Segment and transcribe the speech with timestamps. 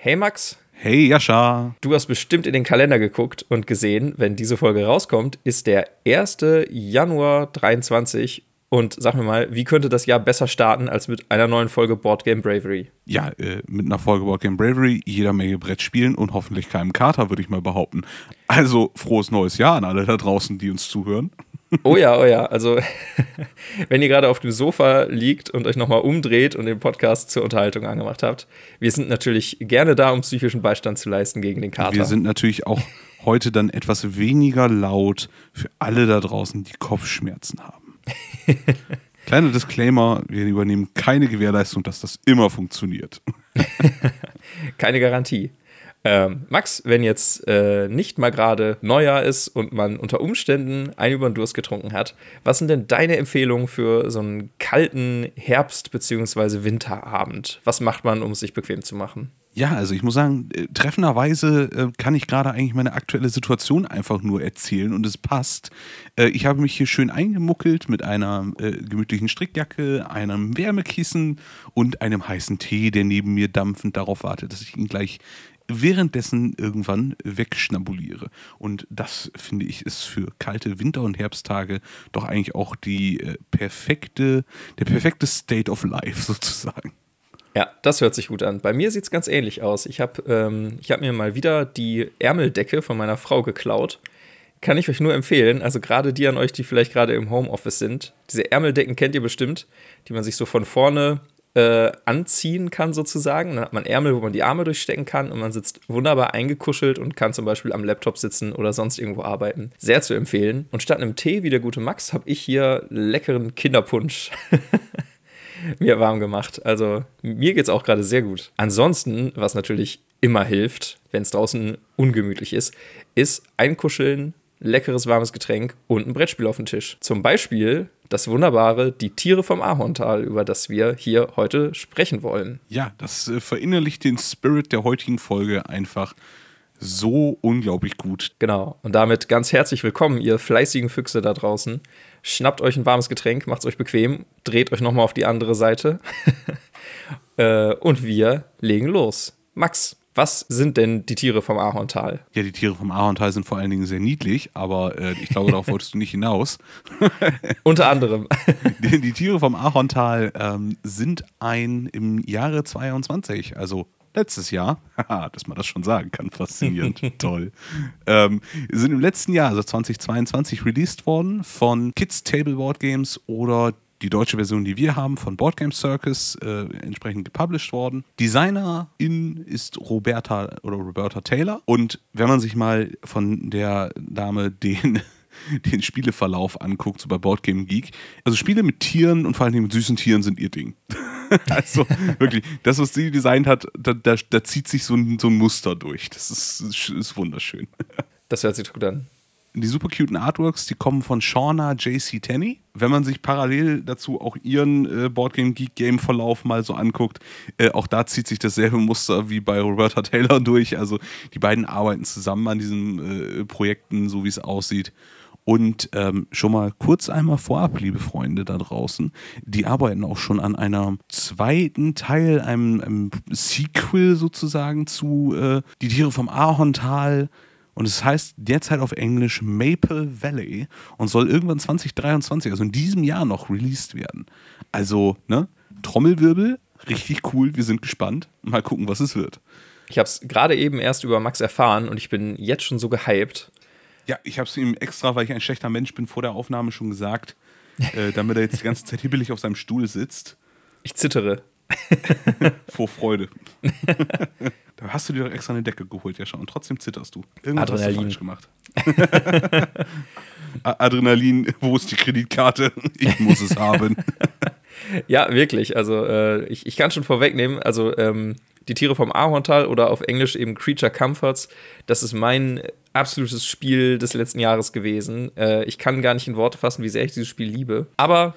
[0.00, 0.56] Hey Max.
[0.74, 1.74] Hey Jascha.
[1.80, 5.88] Du hast bestimmt in den Kalender geguckt und gesehen, wenn diese Folge rauskommt, ist der
[6.06, 6.36] 1.
[6.70, 11.48] Januar 23 und sag mir mal, wie könnte das Jahr besser starten als mit einer
[11.48, 12.92] neuen Folge Board Game Bravery?
[13.06, 16.92] Ja, äh, mit einer Folge Board Game Bravery, jeder Menge Brett spielen und hoffentlich keinem
[16.92, 18.02] Kater, würde ich mal behaupten.
[18.46, 21.32] Also frohes neues Jahr an alle da draußen, die uns zuhören.
[21.82, 22.46] Oh ja, oh ja.
[22.46, 22.78] Also,
[23.88, 27.42] wenn ihr gerade auf dem Sofa liegt und euch nochmal umdreht und den Podcast zur
[27.42, 28.46] Unterhaltung angemacht habt,
[28.80, 31.96] wir sind natürlich gerne da, um psychischen Beistand zu leisten gegen den Kater.
[31.96, 32.80] Wir sind natürlich auch
[33.24, 37.98] heute dann etwas weniger laut für alle da draußen, die Kopfschmerzen haben.
[39.26, 43.20] Kleiner Disclaimer: Wir übernehmen keine Gewährleistung, dass das immer funktioniert.
[44.78, 45.50] keine Garantie.
[46.04, 51.14] Ähm, Max, wenn jetzt äh, nicht mal gerade Neujahr ist und man unter Umständen einen
[51.14, 55.90] über den Durst getrunken hat, was sind denn deine Empfehlungen für so einen kalten Herbst-
[55.90, 56.62] bzw.
[56.62, 57.60] Winterabend?
[57.64, 59.32] Was macht man, um es sich bequem zu machen?
[59.58, 63.86] Ja, also ich muss sagen, äh, treffenderweise äh, kann ich gerade eigentlich meine aktuelle Situation
[63.86, 65.70] einfach nur erzählen und es passt.
[66.14, 71.40] Äh, ich habe mich hier schön eingemuckelt mit einer gemütlichen Strickjacke, einem Wärmekissen
[71.74, 75.18] und einem heißen Tee, der neben mir dampfend darauf wartet, dass ich ihn gleich
[75.68, 78.30] währenddessen irgendwann wegschnabuliere.
[78.58, 81.80] Und das, finde ich, ist für kalte Winter- und Herbsttage
[82.12, 84.44] doch eigentlich auch die äh, perfekte,
[84.78, 86.92] der perfekte State of Life sozusagen.
[87.54, 88.60] Ja, das hört sich gut an.
[88.60, 89.86] Bei mir sieht es ganz ähnlich aus.
[89.86, 93.98] Ich habe ähm, hab mir mal wieder die Ärmeldecke von meiner Frau geklaut.
[94.60, 95.62] Kann ich euch nur empfehlen.
[95.62, 98.12] Also gerade die an euch, die vielleicht gerade im Homeoffice sind.
[98.30, 99.66] Diese Ärmeldecken kennt ihr bestimmt,
[100.08, 101.20] die man sich so von vorne
[101.58, 103.56] äh, anziehen kann, sozusagen.
[103.56, 107.00] Dann hat man Ärmel, wo man die Arme durchstecken kann und man sitzt wunderbar eingekuschelt
[107.00, 109.72] und kann zum Beispiel am Laptop sitzen oder sonst irgendwo arbeiten.
[109.76, 110.68] Sehr zu empfehlen.
[110.70, 114.30] Und statt einem Tee, wie der gute Max, habe ich hier leckeren Kinderpunsch.
[115.80, 116.64] mir warm gemacht.
[116.64, 118.52] Also mir geht es auch gerade sehr gut.
[118.56, 122.72] Ansonsten, was natürlich immer hilft, wenn es draußen ungemütlich ist,
[123.16, 126.96] ist einkuscheln, leckeres warmes Getränk und ein Brettspiel auf dem Tisch.
[127.00, 132.60] Zum Beispiel das wunderbare Die Tiere vom Ahorntal, über das wir hier heute sprechen wollen.
[132.68, 136.14] Ja, das äh, verinnerlicht den Spirit der heutigen Folge einfach
[136.80, 138.32] so unglaublich gut.
[138.38, 138.78] Genau.
[138.82, 141.80] Und damit ganz herzlich willkommen, ihr fleißigen Füchse da draußen.
[142.22, 145.54] Schnappt euch ein warmes Getränk, macht es euch bequem, dreht euch nochmal auf die andere
[145.54, 146.00] Seite.
[147.36, 149.36] äh, und wir legen los.
[149.54, 152.20] Max, was sind denn die Tiere vom Ahorntal?
[152.34, 155.52] Ja, die Tiere vom Ahorntal sind vor allen Dingen sehr niedlich, aber äh, ich glaube,
[155.52, 156.58] darauf wolltest du nicht hinaus.
[157.62, 158.26] Unter anderem.
[158.80, 164.80] die, die, Tiere vom Ahorntal ähm, sind ein im Jahre 22, also letztes Jahr,
[165.32, 167.52] dass man das schon sagen kann, faszinierend, toll,
[168.06, 168.40] ähm,
[168.72, 174.36] sind im letzten Jahr, also 2022, released worden von Kids Tableboard Games oder die deutsche
[174.36, 178.04] Version, die wir haben, von Board Game Circus, äh, entsprechend gepublished worden.
[178.20, 181.62] Designerin ist Roberta oder Roberta Taylor.
[181.64, 185.00] Und wenn man sich mal von der Dame den
[185.66, 187.92] den Spieleverlauf anguckt, so bei Boardgame Geek.
[188.24, 190.74] Also Spiele mit Tieren und vor allem mit süßen Tieren sind ihr Ding.
[191.48, 191.86] also
[192.18, 195.36] wirklich, das, was sie designt hat, da, da, da zieht sich so ein, so ein,
[195.36, 196.10] Muster durch.
[196.10, 197.68] Das ist, ist wunderschön.
[198.28, 199.06] Das hört sich gut an
[199.54, 202.20] die super cuten Artworks, die kommen von Shauna J.C.
[202.20, 202.60] Tenney.
[202.74, 207.18] Wenn man sich parallel dazu auch ihren äh, Boardgame Geek Game Verlauf mal so anguckt,
[207.56, 210.78] äh, auch da zieht sich dasselbe Muster wie bei Roberta Taylor durch.
[210.78, 210.98] Also
[211.34, 214.92] die beiden arbeiten zusammen an diesen äh, Projekten, so wie es aussieht.
[215.48, 219.12] Und ähm, schon mal kurz einmal vorab, liebe Freunde da draußen,
[219.46, 225.88] die arbeiten auch schon an einem zweiten Teil, einem, einem Sequel sozusagen zu äh, Die
[225.88, 227.30] Tiere vom Ahorntal
[227.78, 230.66] und es heißt derzeit auf Englisch Maple Valley
[230.96, 234.26] und soll irgendwann 2023, also in diesem Jahr noch released werden.
[234.72, 235.46] Also, ne,
[235.82, 236.58] Trommelwirbel,
[236.88, 238.28] richtig cool, wir sind gespannt.
[238.42, 239.38] Mal gucken, was es wird.
[239.88, 242.88] Ich habe es gerade eben erst über Max erfahren und ich bin jetzt schon so
[242.88, 243.52] gehypt.
[244.08, 246.72] Ja, ich habe es ihm extra, weil ich ein schlechter Mensch bin, vor der Aufnahme
[246.72, 247.36] schon gesagt,
[247.78, 250.36] äh, damit er jetzt die ganze Zeit hibbelig auf seinem Stuhl sitzt.
[250.82, 251.42] Ich zittere.
[252.68, 253.28] Vor Freude.
[254.76, 256.40] da hast du dir doch extra eine Decke geholt, ja schon.
[256.40, 257.22] Und trotzdem zitterst du.
[257.42, 257.86] Irgendwas Adrenalin.
[257.86, 258.48] hast du falsch gemacht.
[260.62, 262.72] Adrenalin, wo ist die Kreditkarte?
[262.98, 263.96] Ich muss es haben.
[265.06, 265.76] ja, wirklich.
[265.76, 268.36] Also äh, ich, ich kann schon vorwegnehmen, also ähm,
[268.68, 271.48] die Tiere vom Ahorntal oder auf Englisch eben Creature Comforts,
[271.86, 272.62] das ist mein
[272.92, 275.36] absolutes Spiel des letzten Jahres gewesen.
[275.36, 277.86] Äh, ich kann gar nicht in Worte fassen, wie sehr ich dieses Spiel liebe.
[277.96, 278.34] Aber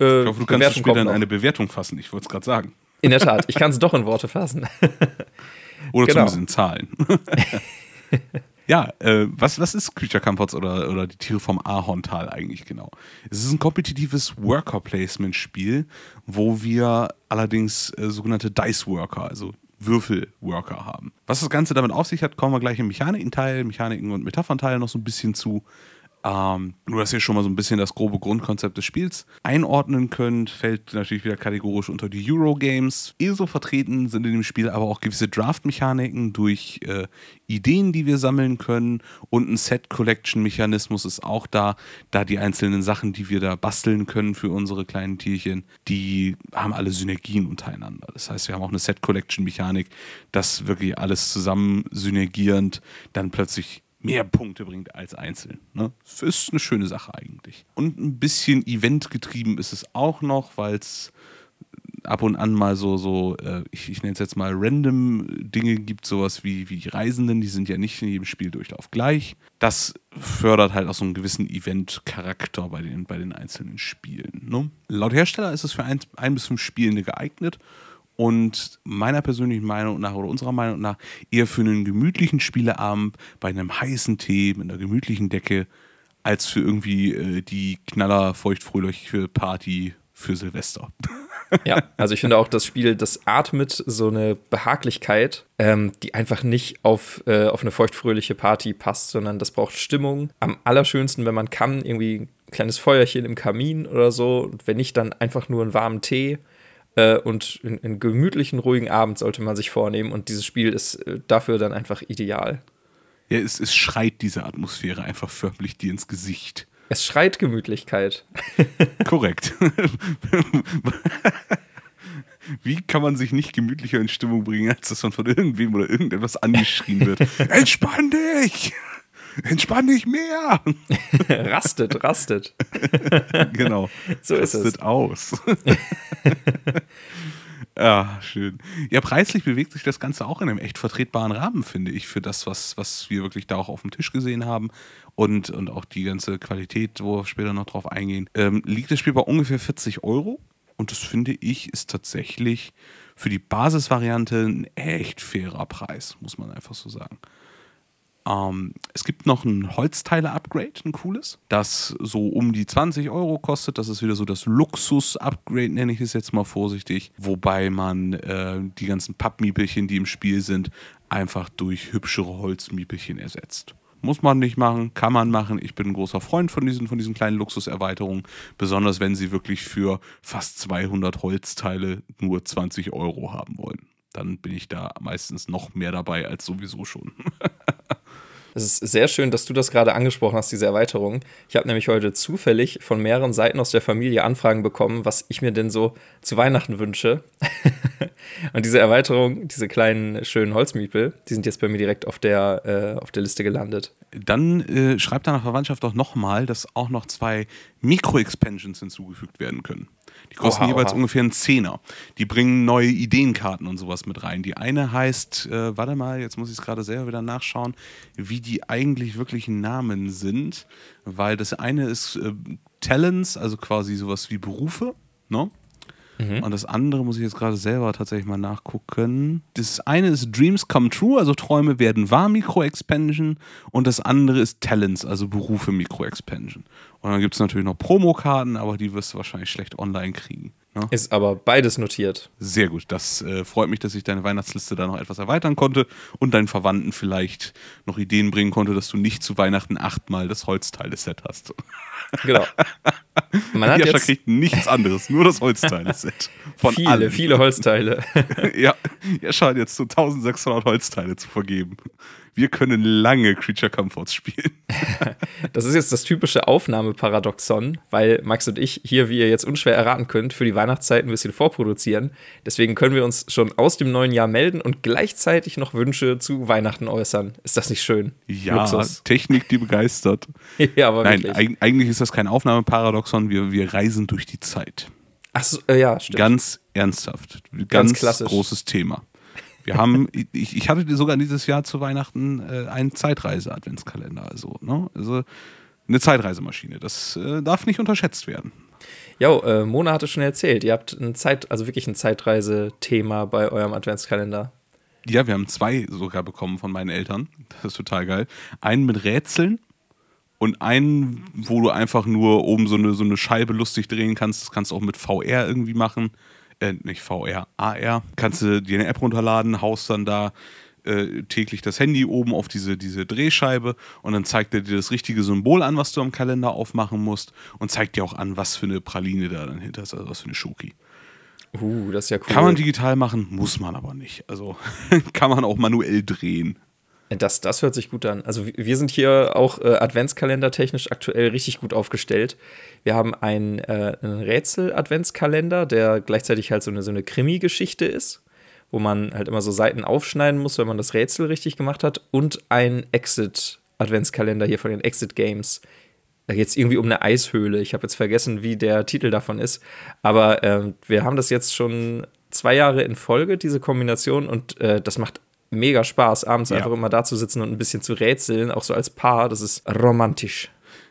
[0.00, 1.98] äh, ich hoffe, du kannst das Spiel dann eine Bewertung fassen.
[1.98, 2.72] Ich wollte es gerade sagen.
[3.00, 4.66] In der Tat, ich kann es doch in Worte fassen.
[5.92, 6.26] Oder genau.
[6.26, 6.88] zumindest in Zahlen.
[8.66, 12.90] ja, äh, was, was ist Creature Comforts oder, oder die Tiere vom Ahorntal eigentlich genau?
[13.30, 15.86] Es ist ein kompetitives Worker-Placement-Spiel,
[16.26, 21.12] wo wir allerdings äh, sogenannte Dice-Worker, also Würfelworker haben.
[21.26, 24.78] Was das Ganze damit auf sich hat, kommen wir gleich im Mechanikenteil, Mechaniken und Metaphernteil
[24.78, 25.62] noch so ein bisschen zu.
[26.24, 30.10] Ähm, nur, dass ihr schon mal so ein bisschen das grobe Grundkonzept des Spiels einordnen
[30.10, 33.14] könnt, fällt natürlich wieder kategorisch unter die Eurogames.
[33.20, 37.06] Ebenso vertreten sind in dem Spiel aber auch gewisse Draft-Mechaniken durch äh,
[37.46, 39.00] Ideen, die wir sammeln können
[39.30, 41.76] und ein Set-Collection-Mechanismus ist auch da,
[42.10, 46.72] da die einzelnen Sachen, die wir da basteln können für unsere kleinen Tierchen, die haben
[46.72, 48.08] alle Synergien untereinander.
[48.12, 49.88] Das heißt, wir haben auch eine Set-Collection-Mechanik,
[50.32, 52.82] das wirklich alles zusammen synergierend
[53.12, 55.60] dann plötzlich mehr Punkte bringt als einzeln.
[55.72, 55.92] Ne?
[56.20, 57.66] Ist eine schöne Sache eigentlich.
[57.74, 61.12] Und ein bisschen eventgetrieben ist es auch noch, weil es
[62.04, 65.76] ab und an mal so, so äh, ich, ich nenne es jetzt mal random Dinge
[65.76, 69.36] gibt, sowas wie, wie die Reisenden, die sind ja nicht in jedem Spieldurchlauf gleich.
[69.58, 74.46] Das fördert halt auch so einen gewissen Event-Charakter bei den, bei den einzelnen Spielen.
[74.48, 74.70] Ne?
[74.88, 77.58] Laut Hersteller ist es für ein, ein bis fünf Spielende geeignet
[78.18, 80.96] und meiner persönlichen Meinung nach oder unserer Meinung nach
[81.30, 85.68] eher für einen gemütlichen Spieleabend bei einem heißen Tee mit einer gemütlichen Decke
[86.24, 90.92] als für irgendwie äh, die knaller feuchtfröhliche Party für Silvester.
[91.64, 96.42] Ja, also ich finde auch das Spiel, das atmet so eine Behaglichkeit, ähm, die einfach
[96.42, 100.28] nicht auf, äh, auf eine feuchtfröhliche Party passt, sondern das braucht Stimmung.
[100.40, 104.40] Am allerschönsten, wenn man kann, irgendwie ein kleines Feuerchen im Kamin oder so.
[104.40, 106.36] Und wenn nicht, dann einfach nur einen warmen Tee
[106.98, 110.10] äh, und einen gemütlichen, ruhigen Abend sollte man sich vornehmen.
[110.10, 112.60] Und dieses Spiel ist äh, dafür dann einfach ideal.
[113.28, 116.66] Ja, es, es schreit diese Atmosphäre einfach förmlich dir ins Gesicht.
[116.88, 118.24] Es schreit Gemütlichkeit.
[119.04, 119.54] Korrekt.
[122.62, 125.88] Wie kann man sich nicht gemütlicher in Stimmung bringen, als dass man von irgendwem oder
[125.88, 127.20] irgendetwas angeschrien wird?
[127.50, 128.72] Entspann dich!
[129.44, 130.60] Entspann dich mehr!
[131.28, 132.54] rastet, rastet.
[133.52, 133.88] genau.
[134.22, 134.82] So ist rastet es.
[134.82, 135.40] aus.
[137.76, 138.58] Ja, schön.
[138.90, 142.20] Ja, preislich bewegt sich das Ganze auch in einem echt vertretbaren Rahmen, finde ich, für
[142.20, 144.70] das, was, was wir wirklich da auch auf dem Tisch gesehen haben
[145.14, 148.28] und, und auch die ganze Qualität, wo wir später noch drauf eingehen.
[148.34, 150.40] Ähm, liegt das Spiel bei ungefähr 40 Euro
[150.76, 152.72] und das finde ich ist tatsächlich
[153.16, 157.18] für die Basisvariante ein echt fairer Preis, muss man einfach so sagen.
[158.28, 163.78] Ähm, es gibt noch ein Holzteile-Upgrade, ein cooles, das so um die 20 Euro kostet.
[163.78, 167.12] Das ist wieder so das Luxus-Upgrade, nenne ich es jetzt mal vorsichtig.
[167.16, 170.70] Wobei man äh, die ganzen Pappmiepelchen, die im Spiel sind,
[171.08, 173.74] einfach durch hübschere Holzmiepelchen ersetzt.
[174.00, 175.58] Muss man nicht machen, kann man machen.
[175.60, 178.22] Ich bin ein großer Freund von diesen, von diesen kleinen Luxuserweiterungen,
[178.56, 183.88] besonders wenn sie wirklich für fast 200 Holzteile nur 20 Euro haben wollen.
[184.12, 187.12] Dann bin ich da meistens noch mehr dabei als sowieso schon.
[188.58, 191.20] Es ist sehr schön, dass du das gerade angesprochen hast, diese Erweiterung.
[191.48, 195.42] Ich habe nämlich heute zufällig von mehreren Seiten aus der Familie Anfragen bekommen, was ich
[195.42, 197.22] mir denn so zu Weihnachten wünsche.
[198.52, 202.96] und diese Erweiterung, diese kleinen schönen Holzmiepel, die sind jetzt bei mir direkt auf der,
[202.98, 203.94] äh, auf der Liste gelandet.
[204.10, 207.46] Dann äh, schreibt deiner Verwandtschaft doch nochmal, dass auch noch zwei
[207.80, 209.86] Mikro-Expansions hinzugefügt werden können.
[210.32, 210.96] Die kosten oha, jeweils oha.
[210.96, 211.80] ungefähr einen Zehner.
[212.18, 214.42] Die bringen neue Ideenkarten und sowas mit rein.
[214.42, 217.74] Die eine heißt, äh, warte mal, jetzt muss ich es gerade selber wieder nachschauen,
[218.16, 220.66] wie die eigentlich wirklichen Namen sind.
[221.04, 222.32] Weil das eine ist äh,
[222.80, 224.94] Talents, also quasi sowas wie Berufe.
[225.28, 225.50] Ne?
[226.18, 226.42] Mhm.
[226.42, 229.42] Und das andere muss ich jetzt gerade selber tatsächlich mal nachgucken.
[229.54, 233.38] Das eine ist Dreams Come True, also Träume werden wahr, Micro-Expansion.
[233.70, 236.64] Und das andere ist Talents, also Berufe Micro-Expansion.
[237.00, 240.52] Und dann gibt es natürlich noch Promokarten, aber die wirst du wahrscheinlich schlecht online kriegen.
[240.74, 240.86] Ne?
[240.90, 242.30] Ist aber beides notiert.
[242.38, 242.84] Sehr gut.
[242.88, 245.86] Das äh, freut mich, dass ich deine Weihnachtsliste da noch etwas erweitern konnte
[246.18, 247.54] und deinen Verwandten vielleicht
[247.86, 251.54] noch Ideen bringen konnte, dass du nicht zu Weihnachten achtmal das Holzteile-Set hast.
[252.22, 252.44] Genau.
[253.52, 256.30] Man hat Jascha kriegt nichts anderes, nur das Holzteile-Set.
[256.56, 257.10] Von viele, allen.
[257.10, 258.02] viele Holzteile.
[258.56, 258.74] ja,
[259.20, 261.76] Jascha hat jetzt so 1600 Holzteile zu vergeben
[262.38, 264.52] wir können lange Creature Comforts spielen.
[265.52, 269.74] das ist jetzt das typische Aufnahmeparadoxon, weil Max und ich hier, wie ihr jetzt unschwer
[269.74, 272.12] erraten könnt, für die Weihnachtszeit ein bisschen vorproduzieren.
[272.46, 276.46] Deswegen können wir uns schon aus dem neuen Jahr melden und gleichzeitig noch Wünsche zu
[276.46, 277.32] Weihnachten äußern.
[277.42, 278.12] Ist das nicht schön?
[278.28, 279.02] Ja, Luxus.
[279.02, 280.28] Technik, die begeistert.
[280.76, 281.56] ja, aber Nein, wirklich.
[281.60, 284.86] eigentlich ist das kein Aufnahmeparadoxon, wir, wir reisen durch die Zeit.
[285.32, 286.18] Ach so, äh, ja, stimmt.
[286.18, 287.42] Ganz ernsthaft.
[287.68, 289.02] Ganz, Ganz großes Thema.
[289.68, 294.30] Wir haben, ich, ich hatte sogar dieses Jahr zu Weihnachten äh, einen Zeitreise-Adventskalender.
[294.30, 294.88] Also, ne?
[294.94, 295.22] also
[295.86, 296.78] eine Zeitreisemaschine.
[296.78, 298.52] Das äh, darf nicht unterschätzt werden.
[299.18, 303.50] Ja, äh, Mona hatte schon erzählt, ihr habt ein Zeit, also wirklich ein Zeitreise-Thema bei
[303.50, 304.52] eurem Adventskalender.
[305.06, 307.28] Ja, wir haben zwei sogar bekommen von meinen Eltern.
[307.48, 308.26] Das ist total geil.
[308.60, 309.58] Einen mit Rätseln
[310.38, 314.42] und einen, wo du einfach nur oben so eine, so eine Scheibe lustig drehen kannst.
[314.42, 316.10] Das kannst du auch mit VR irgendwie machen.
[316.60, 318.02] Äh, nicht VR, AR.
[318.16, 320.32] Kannst du dir eine App runterladen, haust dann da
[320.84, 324.90] äh, täglich das Handy oben auf diese, diese Drehscheibe und dann zeigt er dir das
[324.90, 328.56] richtige Symbol an, was du am Kalender aufmachen musst und zeigt dir auch an, was
[328.56, 330.74] für eine Praline da dann hinter ist, also was für eine Schoki.
[331.60, 332.26] Uh, das ist ja cool.
[332.26, 334.24] Kann man digital machen, muss man aber nicht.
[334.28, 334.56] Also
[335.12, 336.58] kann man auch manuell drehen.
[337.10, 338.22] Das, das hört sich gut an.
[338.22, 342.36] Also wir sind hier auch äh, Adventskalender technisch aktuell richtig gut aufgestellt.
[342.84, 348.22] Wir haben einen, äh, einen Rätsel-Adventskalender, der gleichzeitig halt so eine, so eine Krimi-Geschichte ist,
[348.70, 352.02] wo man halt immer so Seiten aufschneiden muss, wenn man das Rätsel richtig gemacht hat.
[352.10, 355.62] Und ein Exit-Adventskalender hier von den Exit Games.
[356.26, 357.58] Da geht es irgendwie um eine Eishöhle.
[357.60, 359.62] Ich habe jetzt vergessen, wie der Titel davon ist.
[360.02, 364.26] Aber äh, wir haben das jetzt schon zwei Jahre in Folge, diese Kombination.
[364.26, 366.56] Und äh, das macht mega Spaß, abends ja.
[366.56, 369.28] einfach immer da zu sitzen und ein bisschen zu rätseln, auch so als Paar.
[369.28, 370.50] Das ist romantisch.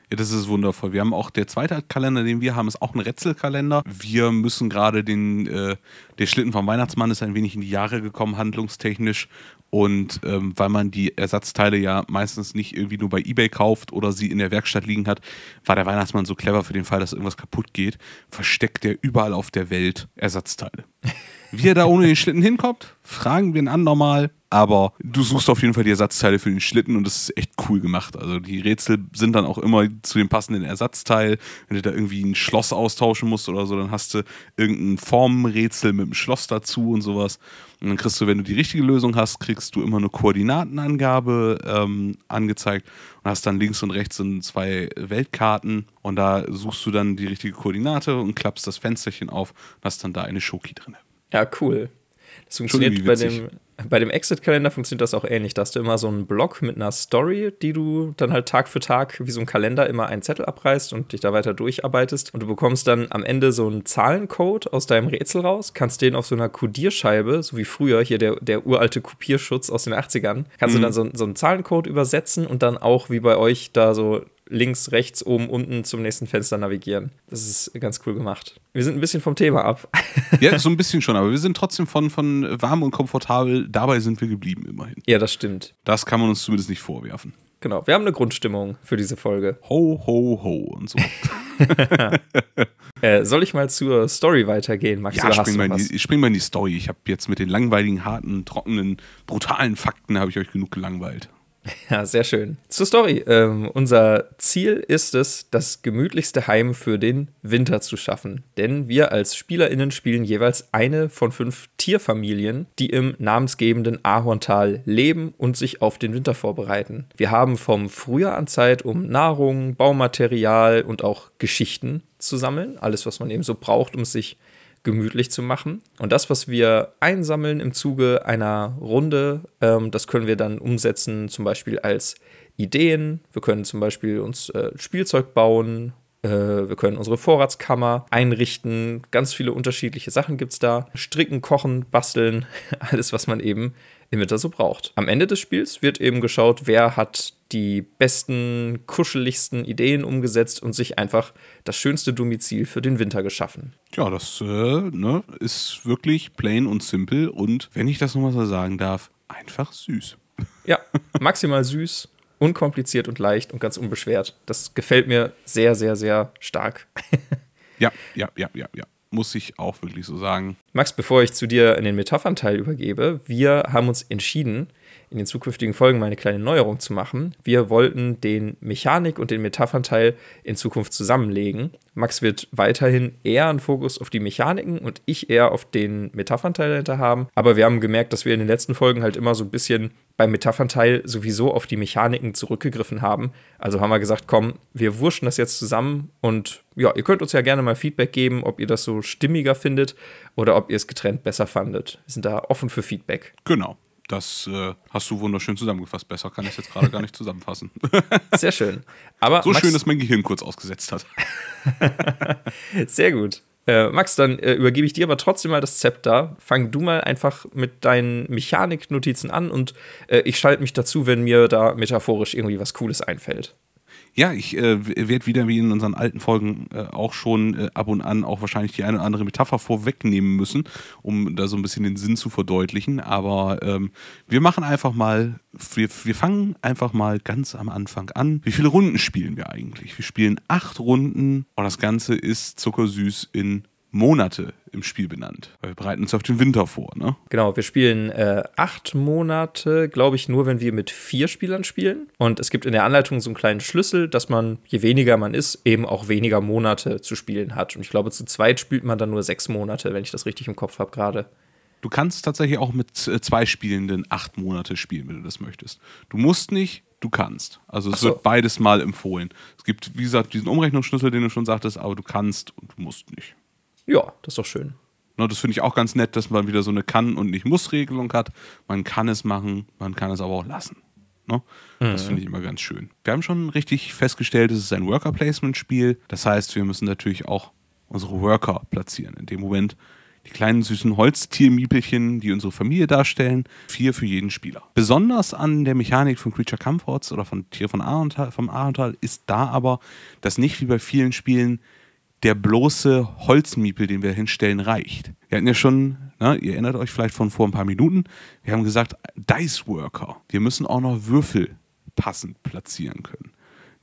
[0.10, 0.94] Ja, das ist wundervoll.
[0.94, 3.84] Wir haben auch der zweite Kalender, den wir haben, ist auch ein Rätselkalender.
[3.86, 5.76] Wir müssen gerade den, äh,
[6.18, 9.28] der Schlitten vom Weihnachtsmann ist ein wenig in die Jahre gekommen, handlungstechnisch.
[9.70, 14.14] Und ähm, weil man die Ersatzteile ja meistens nicht irgendwie nur bei Ebay kauft oder
[14.14, 15.20] sie in der Werkstatt liegen hat,
[15.66, 17.98] war der Weihnachtsmann so clever für den Fall, dass irgendwas kaputt geht,
[18.30, 20.86] versteckt er überall auf der Welt Ersatzteile.
[21.52, 24.32] Wie er da ohne den Schlitten hinkommt, fragen wir ihn an normal.
[24.50, 27.52] Aber du suchst auf jeden Fall die Ersatzteile für den Schlitten und das ist echt
[27.68, 28.16] cool gemacht.
[28.16, 31.38] Also die Rätsel sind dann auch immer zu dem passenden Ersatzteil.
[31.68, 34.24] Wenn du da irgendwie ein Schloss austauschen musst oder so, dann hast du
[34.56, 37.40] irgendein Formenrätsel mit einem Schloss dazu und sowas.
[37.82, 41.60] Und dann kriegst du, wenn du die richtige Lösung hast, kriegst du immer eine Koordinatenangabe
[41.66, 42.88] ähm, angezeigt
[43.24, 47.28] und hast dann links und rechts sind zwei Weltkarten und da suchst du dann die
[47.28, 50.96] richtige Koordinate und klappst das Fensterchen auf und hast dann da eine Schoki drin.
[51.32, 51.90] Ja, cool.
[52.46, 53.50] Das funktioniert bei dem,
[53.90, 55.54] bei dem Exit-Kalender funktioniert das auch ähnlich.
[55.54, 58.68] Da hast du immer so einen Block mit einer Story, die du dann halt Tag
[58.68, 62.34] für Tag wie so ein Kalender immer einen Zettel abreißt und dich da weiter durcharbeitest.
[62.34, 66.16] Und du bekommst dann am Ende so einen Zahlencode aus deinem Rätsel raus, kannst den
[66.16, 70.46] auf so einer Kodierscheibe, so wie früher hier der, der uralte Kopierschutz aus den 80ern,
[70.58, 70.80] kannst mhm.
[70.80, 74.24] du dann so, so einen Zahlencode übersetzen und dann auch wie bei euch da so
[74.50, 77.12] links, rechts, oben, unten zum nächsten Fenster navigieren.
[77.30, 78.60] Das ist ganz cool gemacht.
[78.74, 79.90] Wir sind ein bisschen vom Thema ab.
[80.40, 83.68] ja, so ein bisschen schon, aber wir sind trotzdem von, von warm und komfortabel.
[83.70, 84.96] Dabei sind wir geblieben, immerhin.
[85.06, 85.74] Ja, das stimmt.
[85.84, 87.34] Das kann man uns zumindest nicht vorwerfen.
[87.60, 89.58] Genau, wir haben eine Grundstimmung für diese Folge.
[89.68, 91.00] Ho, ho, ho und so.
[93.02, 95.18] äh, soll ich mal zur Story weitergehen, Max?
[95.18, 96.78] Ja, spring mal, die, spring mal in die Story.
[96.78, 101.30] Ich habe jetzt mit den langweiligen, harten, trockenen, brutalen Fakten habe ich euch genug gelangweilt.
[101.90, 102.58] Ja, sehr schön.
[102.70, 103.24] Zur Story.
[103.28, 108.44] Ähm, unser Ziel ist es, das gemütlichste Heim für den Winter zu schaffen.
[108.58, 115.34] Denn wir als SpielerInnen spielen jeweils eine von fünf Tierfamilien, die im namensgebenden Ahorntal leben
[115.38, 117.06] und sich auf den Winter vorbereiten.
[117.16, 122.78] Wir haben vom Frühjahr an Zeit, um Nahrung, Baumaterial und auch Geschichten zu sammeln.
[122.78, 124.38] Alles, was man eben so braucht, um sich
[124.88, 125.82] gemütlich zu machen.
[126.00, 131.28] Und das, was wir einsammeln im Zuge einer Runde, ähm, das können wir dann umsetzen,
[131.28, 132.16] zum Beispiel als
[132.56, 133.20] Ideen.
[133.34, 135.92] Wir können zum Beispiel uns äh, Spielzeug bauen.
[136.22, 139.02] Äh, wir können unsere Vorratskammer einrichten.
[139.12, 140.88] Ganz viele unterschiedliche Sachen gibt es da.
[140.96, 142.46] Stricken, kochen, basteln.
[142.80, 143.74] Alles, was man eben
[144.10, 144.94] im Winter so braucht.
[144.96, 150.74] Am Ende des Spiels wird eben geschaut, wer hat die besten, kuscheligsten Ideen umgesetzt und
[150.74, 153.74] sich einfach das schönste Domizil für den Winter geschaffen.
[153.96, 158.46] Ja, das äh, ne, ist wirklich plain und simpel und, wenn ich das nochmal so
[158.46, 160.18] sagen darf, einfach süß.
[160.66, 160.80] Ja,
[161.20, 164.36] maximal süß, unkompliziert und leicht und ganz unbeschwert.
[164.46, 166.88] Das gefällt mir sehr, sehr, sehr stark.
[167.80, 170.58] ja, ja, ja, ja, ja muss ich auch wirklich so sagen.
[170.74, 174.68] Max, bevor ich zu dir in den Metaphernteil übergebe, wir haben uns entschieden,
[175.10, 177.36] in den zukünftigen Folgen mal eine kleine Neuerung zu machen.
[177.44, 181.72] Wir wollten den Mechanik- und den Metaphernteil in Zukunft zusammenlegen.
[181.94, 186.70] Max wird weiterhin eher einen Fokus auf die Mechaniken und ich eher auf den Metaphernteil
[186.70, 187.28] dahinter haben.
[187.36, 189.92] Aber wir haben gemerkt, dass wir in den letzten Folgen halt immer so ein bisschen
[190.18, 193.32] beim Metaphernteil sowieso auf die Mechaniken zurückgegriffen haben.
[193.60, 197.32] Also haben wir gesagt, komm, wir wurschen das jetzt zusammen und ja, ihr könnt uns
[197.32, 199.96] ja gerne mal Feedback geben, ob ihr das so stimmiger findet
[200.36, 202.00] oder ob ihr es getrennt besser fandet.
[202.06, 203.34] Wir sind da offen für Feedback.
[203.46, 203.78] Genau.
[204.08, 206.08] Das äh, hast du wunderschön zusammengefasst.
[206.08, 207.72] Besser kann ich es jetzt gerade gar nicht zusammenfassen.
[208.36, 208.84] Sehr schön.
[209.20, 211.06] Aber so Max schön, dass mein Gehirn kurz ausgesetzt hat.
[212.88, 213.42] Sehr gut.
[213.68, 216.38] Äh, Max, dann äh, übergebe ich dir aber trotzdem mal das Zepter.
[216.40, 219.74] Fang du mal einfach mit deinen Mechaniknotizen an und
[220.08, 223.56] äh, ich schalte mich dazu, wenn mir da metaphorisch irgendwie was Cooles einfällt.
[224.18, 227.88] Ja, ich äh, werde wieder wie in unseren alten Folgen äh, auch schon äh, ab
[227.88, 230.64] und an auch wahrscheinlich die eine oder andere Metapher vorwegnehmen müssen,
[231.04, 233.00] um da so ein bisschen den Sinn zu verdeutlichen.
[233.00, 233.92] Aber ähm,
[234.28, 235.40] wir machen einfach mal,
[235.76, 238.42] wir, wir fangen einfach mal ganz am Anfang an.
[238.44, 239.96] Wie viele Runden spielen wir eigentlich?
[239.96, 245.50] Wir spielen acht Runden und das Ganze ist zuckersüß in Monate im Spiel benannt.
[245.62, 247.16] Weil wir bereiten uns auf den Winter vor, ne?
[247.30, 252.10] Genau, wir spielen äh, acht Monate, glaube ich, nur, wenn wir mit vier Spielern spielen.
[252.18, 255.34] Und es gibt in der Anleitung so einen kleinen Schlüssel, dass man, je weniger man
[255.34, 257.76] ist, eben auch weniger Monate zu spielen hat.
[257.76, 260.48] Und ich glaube, zu zweit spielt man dann nur sechs Monate, wenn ich das richtig
[260.48, 261.30] im Kopf habe gerade.
[261.82, 265.80] Du kannst tatsächlich auch mit äh, zwei Spielenden acht Monate spielen, wenn du das möchtest.
[266.10, 267.62] Du musst nicht, du kannst.
[267.68, 268.10] Also es so.
[268.10, 269.30] wird beides mal empfohlen.
[269.58, 272.82] Es gibt, wie gesagt, diesen Umrechnungsschlüssel, den du schon sagtest, aber du kannst und du
[272.82, 273.36] musst nicht.
[273.88, 274.76] Ja, das ist doch schön.
[275.18, 278.14] Ne, das finde ich auch ganz nett, dass man wieder so eine Kann- und Nicht-Muss-Regelung
[278.14, 278.32] hat.
[278.68, 280.78] Man kann es machen, man kann es aber auch lassen.
[281.26, 281.42] Ne?
[281.80, 282.90] Das finde ich immer ganz schön.
[283.04, 286.00] Wir haben schon richtig festgestellt, es ist ein Worker-Placement-Spiel.
[286.08, 287.52] Das heißt, wir müssen natürlich auch
[287.90, 289.16] unsere Worker platzieren.
[289.16, 289.76] In dem Moment
[290.26, 294.64] die kleinen süßen Holztiermiepelchen, die unsere Familie darstellen, vier für jeden Spieler.
[294.74, 299.24] Besonders an der Mechanik von Creature Comforts oder von Tier von Arental, vom Arental ist
[299.28, 299.80] da aber,
[300.22, 301.62] dass nicht wie bei vielen Spielen
[302.24, 305.14] der bloße Holzmiepel, den wir hinstellen, reicht.
[305.30, 308.06] Wir hatten ja schon, ne, ihr erinnert euch vielleicht von vor ein paar Minuten,
[308.44, 310.22] wir haben gesagt, Dice Worker.
[310.30, 311.56] Wir müssen auch noch Würfel
[311.96, 313.32] passend platzieren können.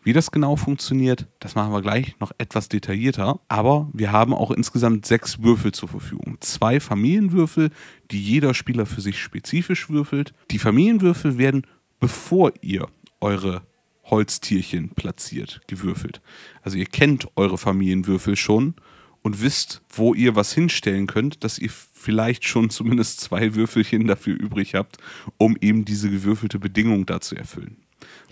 [0.05, 3.41] Wie das genau funktioniert, das machen wir gleich noch etwas detaillierter.
[3.49, 6.37] Aber wir haben auch insgesamt sechs Würfel zur Verfügung.
[6.41, 7.71] Zwei Familienwürfel,
[8.11, 10.35] die jeder Spieler für sich spezifisch würfelt.
[10.51, 11.67] Die Familienwürfel werden,
[12.01, 12.87] bevor ihr
[13.23, 13.63] eure
[14.05, 16.21] Holztierchen platziert, gewürfelt.
[16.63, 18.75] Also ihr kennt eure Familienwürfel schon
[19.23, 24.39] und wisst, wo ihr was hinstellen könnt, dass ihr vielleicht schon zumindest zwei Würfelchen dafür
[24.39, 24.99] übrig habt,
[25.39, 27.77] um eben diese gewürfelte Bedingung da zu erfüllen.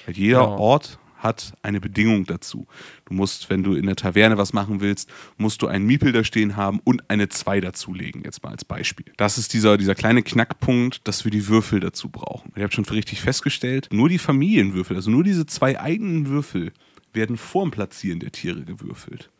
[0.04, 0.46] Weil jeder Ja.
[0.46, 2.66] Ort hat eine Bedingung dazu.
[3.04, 6.24] Du musst, wenn du in der Taverne was machen willst, musst du einen Miepel da
[6.24, 9.06] stehen haben und eine 2 dazulegen, jetzt mal als Beispiel.
[9.16, 12.52] Das ist dieser, dieser kleine Knackpunkt, dass wir die Würfel dazu brauchen.
[12.56, 16.72] Ihr habt schon richtig festgestellt, nur die Familienwürfel, also nur diese zwei eigenen Würfel,
[17.12, 19.30] werden vorm Platzieren der Tiere gewürfelt.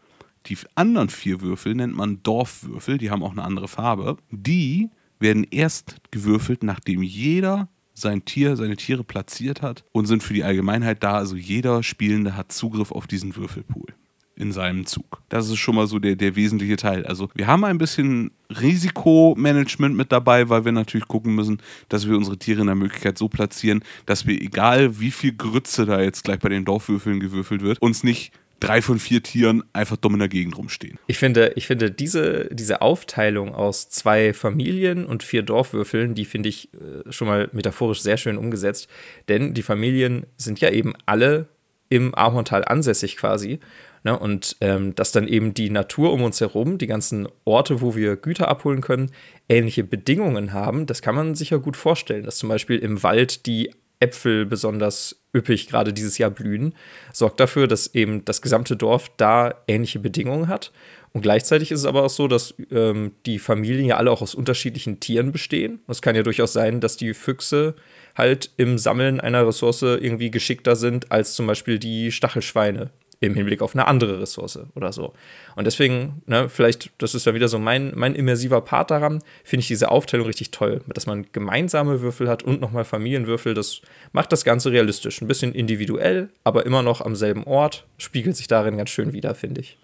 [0.47, 4.17] Die anderen vier Würfel nennt man Dorfwürfel, die haben auch eine andere Farbe.
[4.31, 4.91] Die
[5.21, 10.45] werden erst gewürfelt, nachdem jeder sein Tier, seine Tiere platziert hat und sind für die
[10.45, 11.15] Allgemeinheit da.
[11.15, 13.87] Also jeder Spielende hat Zugriff auf diesen Würfelpool
[14.35, 15.23] in seinem Zug.
[15.29, 17.05] Das ist schon mal so der, der wesentliche Teil.
[17.07, 22.17] Also wir haben ein bisschen Risikomanagement mit dabei, weil wir natürlich gucken müssen, dass wir
[22.17, 26.25] unsere Tiere in der Möglichkeit so platzieren, dass wir, egal wie viel Grütze da jetzt
[26.25, 30.21] gleich bei den Dorfwürfeln gewürfelt wird, uns nicht drei von vier Tieren einfach dumm in
[30.21, 30.99] der Gegend rumstehen.
[31.07, 36.49] Ich finde, ich finde diese, diese Aufteilung aus zwei Familien und vier Dorfwürfeln, die finde
[36.49, 38.89] ich äh, schon mal metaphorisch sehr schön umgesetzt.
[39.29, 41.49] Denn die Familien sind ja eben alle
[41.89, 43.61] im Ahorntal ansässig quasi.
[44.05, 44.19] Ne?
[44.19, 48.17] Und ähm, dass dann eben die Natur um uns herum, die ganzen Orte, wo wir
[48.17, 49.11] Güter abholen können,
[49.49, 52.25] ähnliche Bedingungen haben, das kann man sich ja gut vorstellen.
[52.25, 53.73] Dass zum Beispiel im Wald die
[54.03, 56.75] Äpfel besonders üppig gerade dieses Jahr blühen,
[57.13, 60.73] sorgt dafür, dass eben das gesamte Dorf da ähnliche Bedingungen hat.
[61.13, 64.35] Und gleichzeitig ist es aber auch so, dass ähm, die Familien ja alle auch aus
[64.35, 65.81] unterschiedlichen Tieren bestehen.
[65.87, 67.75] Es kann ja durchaus sein, dass die Füchse
[68.17, 72.91] halt im Sammeln einer Ressource irgendwie geschickter sind als zum Beispiel die Stachelschweine
[73.23, 75.13] im Hinblick auf eine andere Ressource oder so.
[75.55, 79.61] Und deswegen, ne, vielleicht, das ist ja wieder so mein, mein immersiver Part daran, finde
[79.61, 83.55] ich diese Aufteilung richtig toll, dass man gemeinsame Würfel hat und nochmal Familienwürfel.
[83.55, 83.81] Das
[84.13, 85.23] macht das Ganze realistisch.
[85.23, 87.87] Ein bisschen individuell, aber immer noch am selben Ort.
[87.99, 89.79] Spiegelt sich darin ganz schön wieder, finde ich.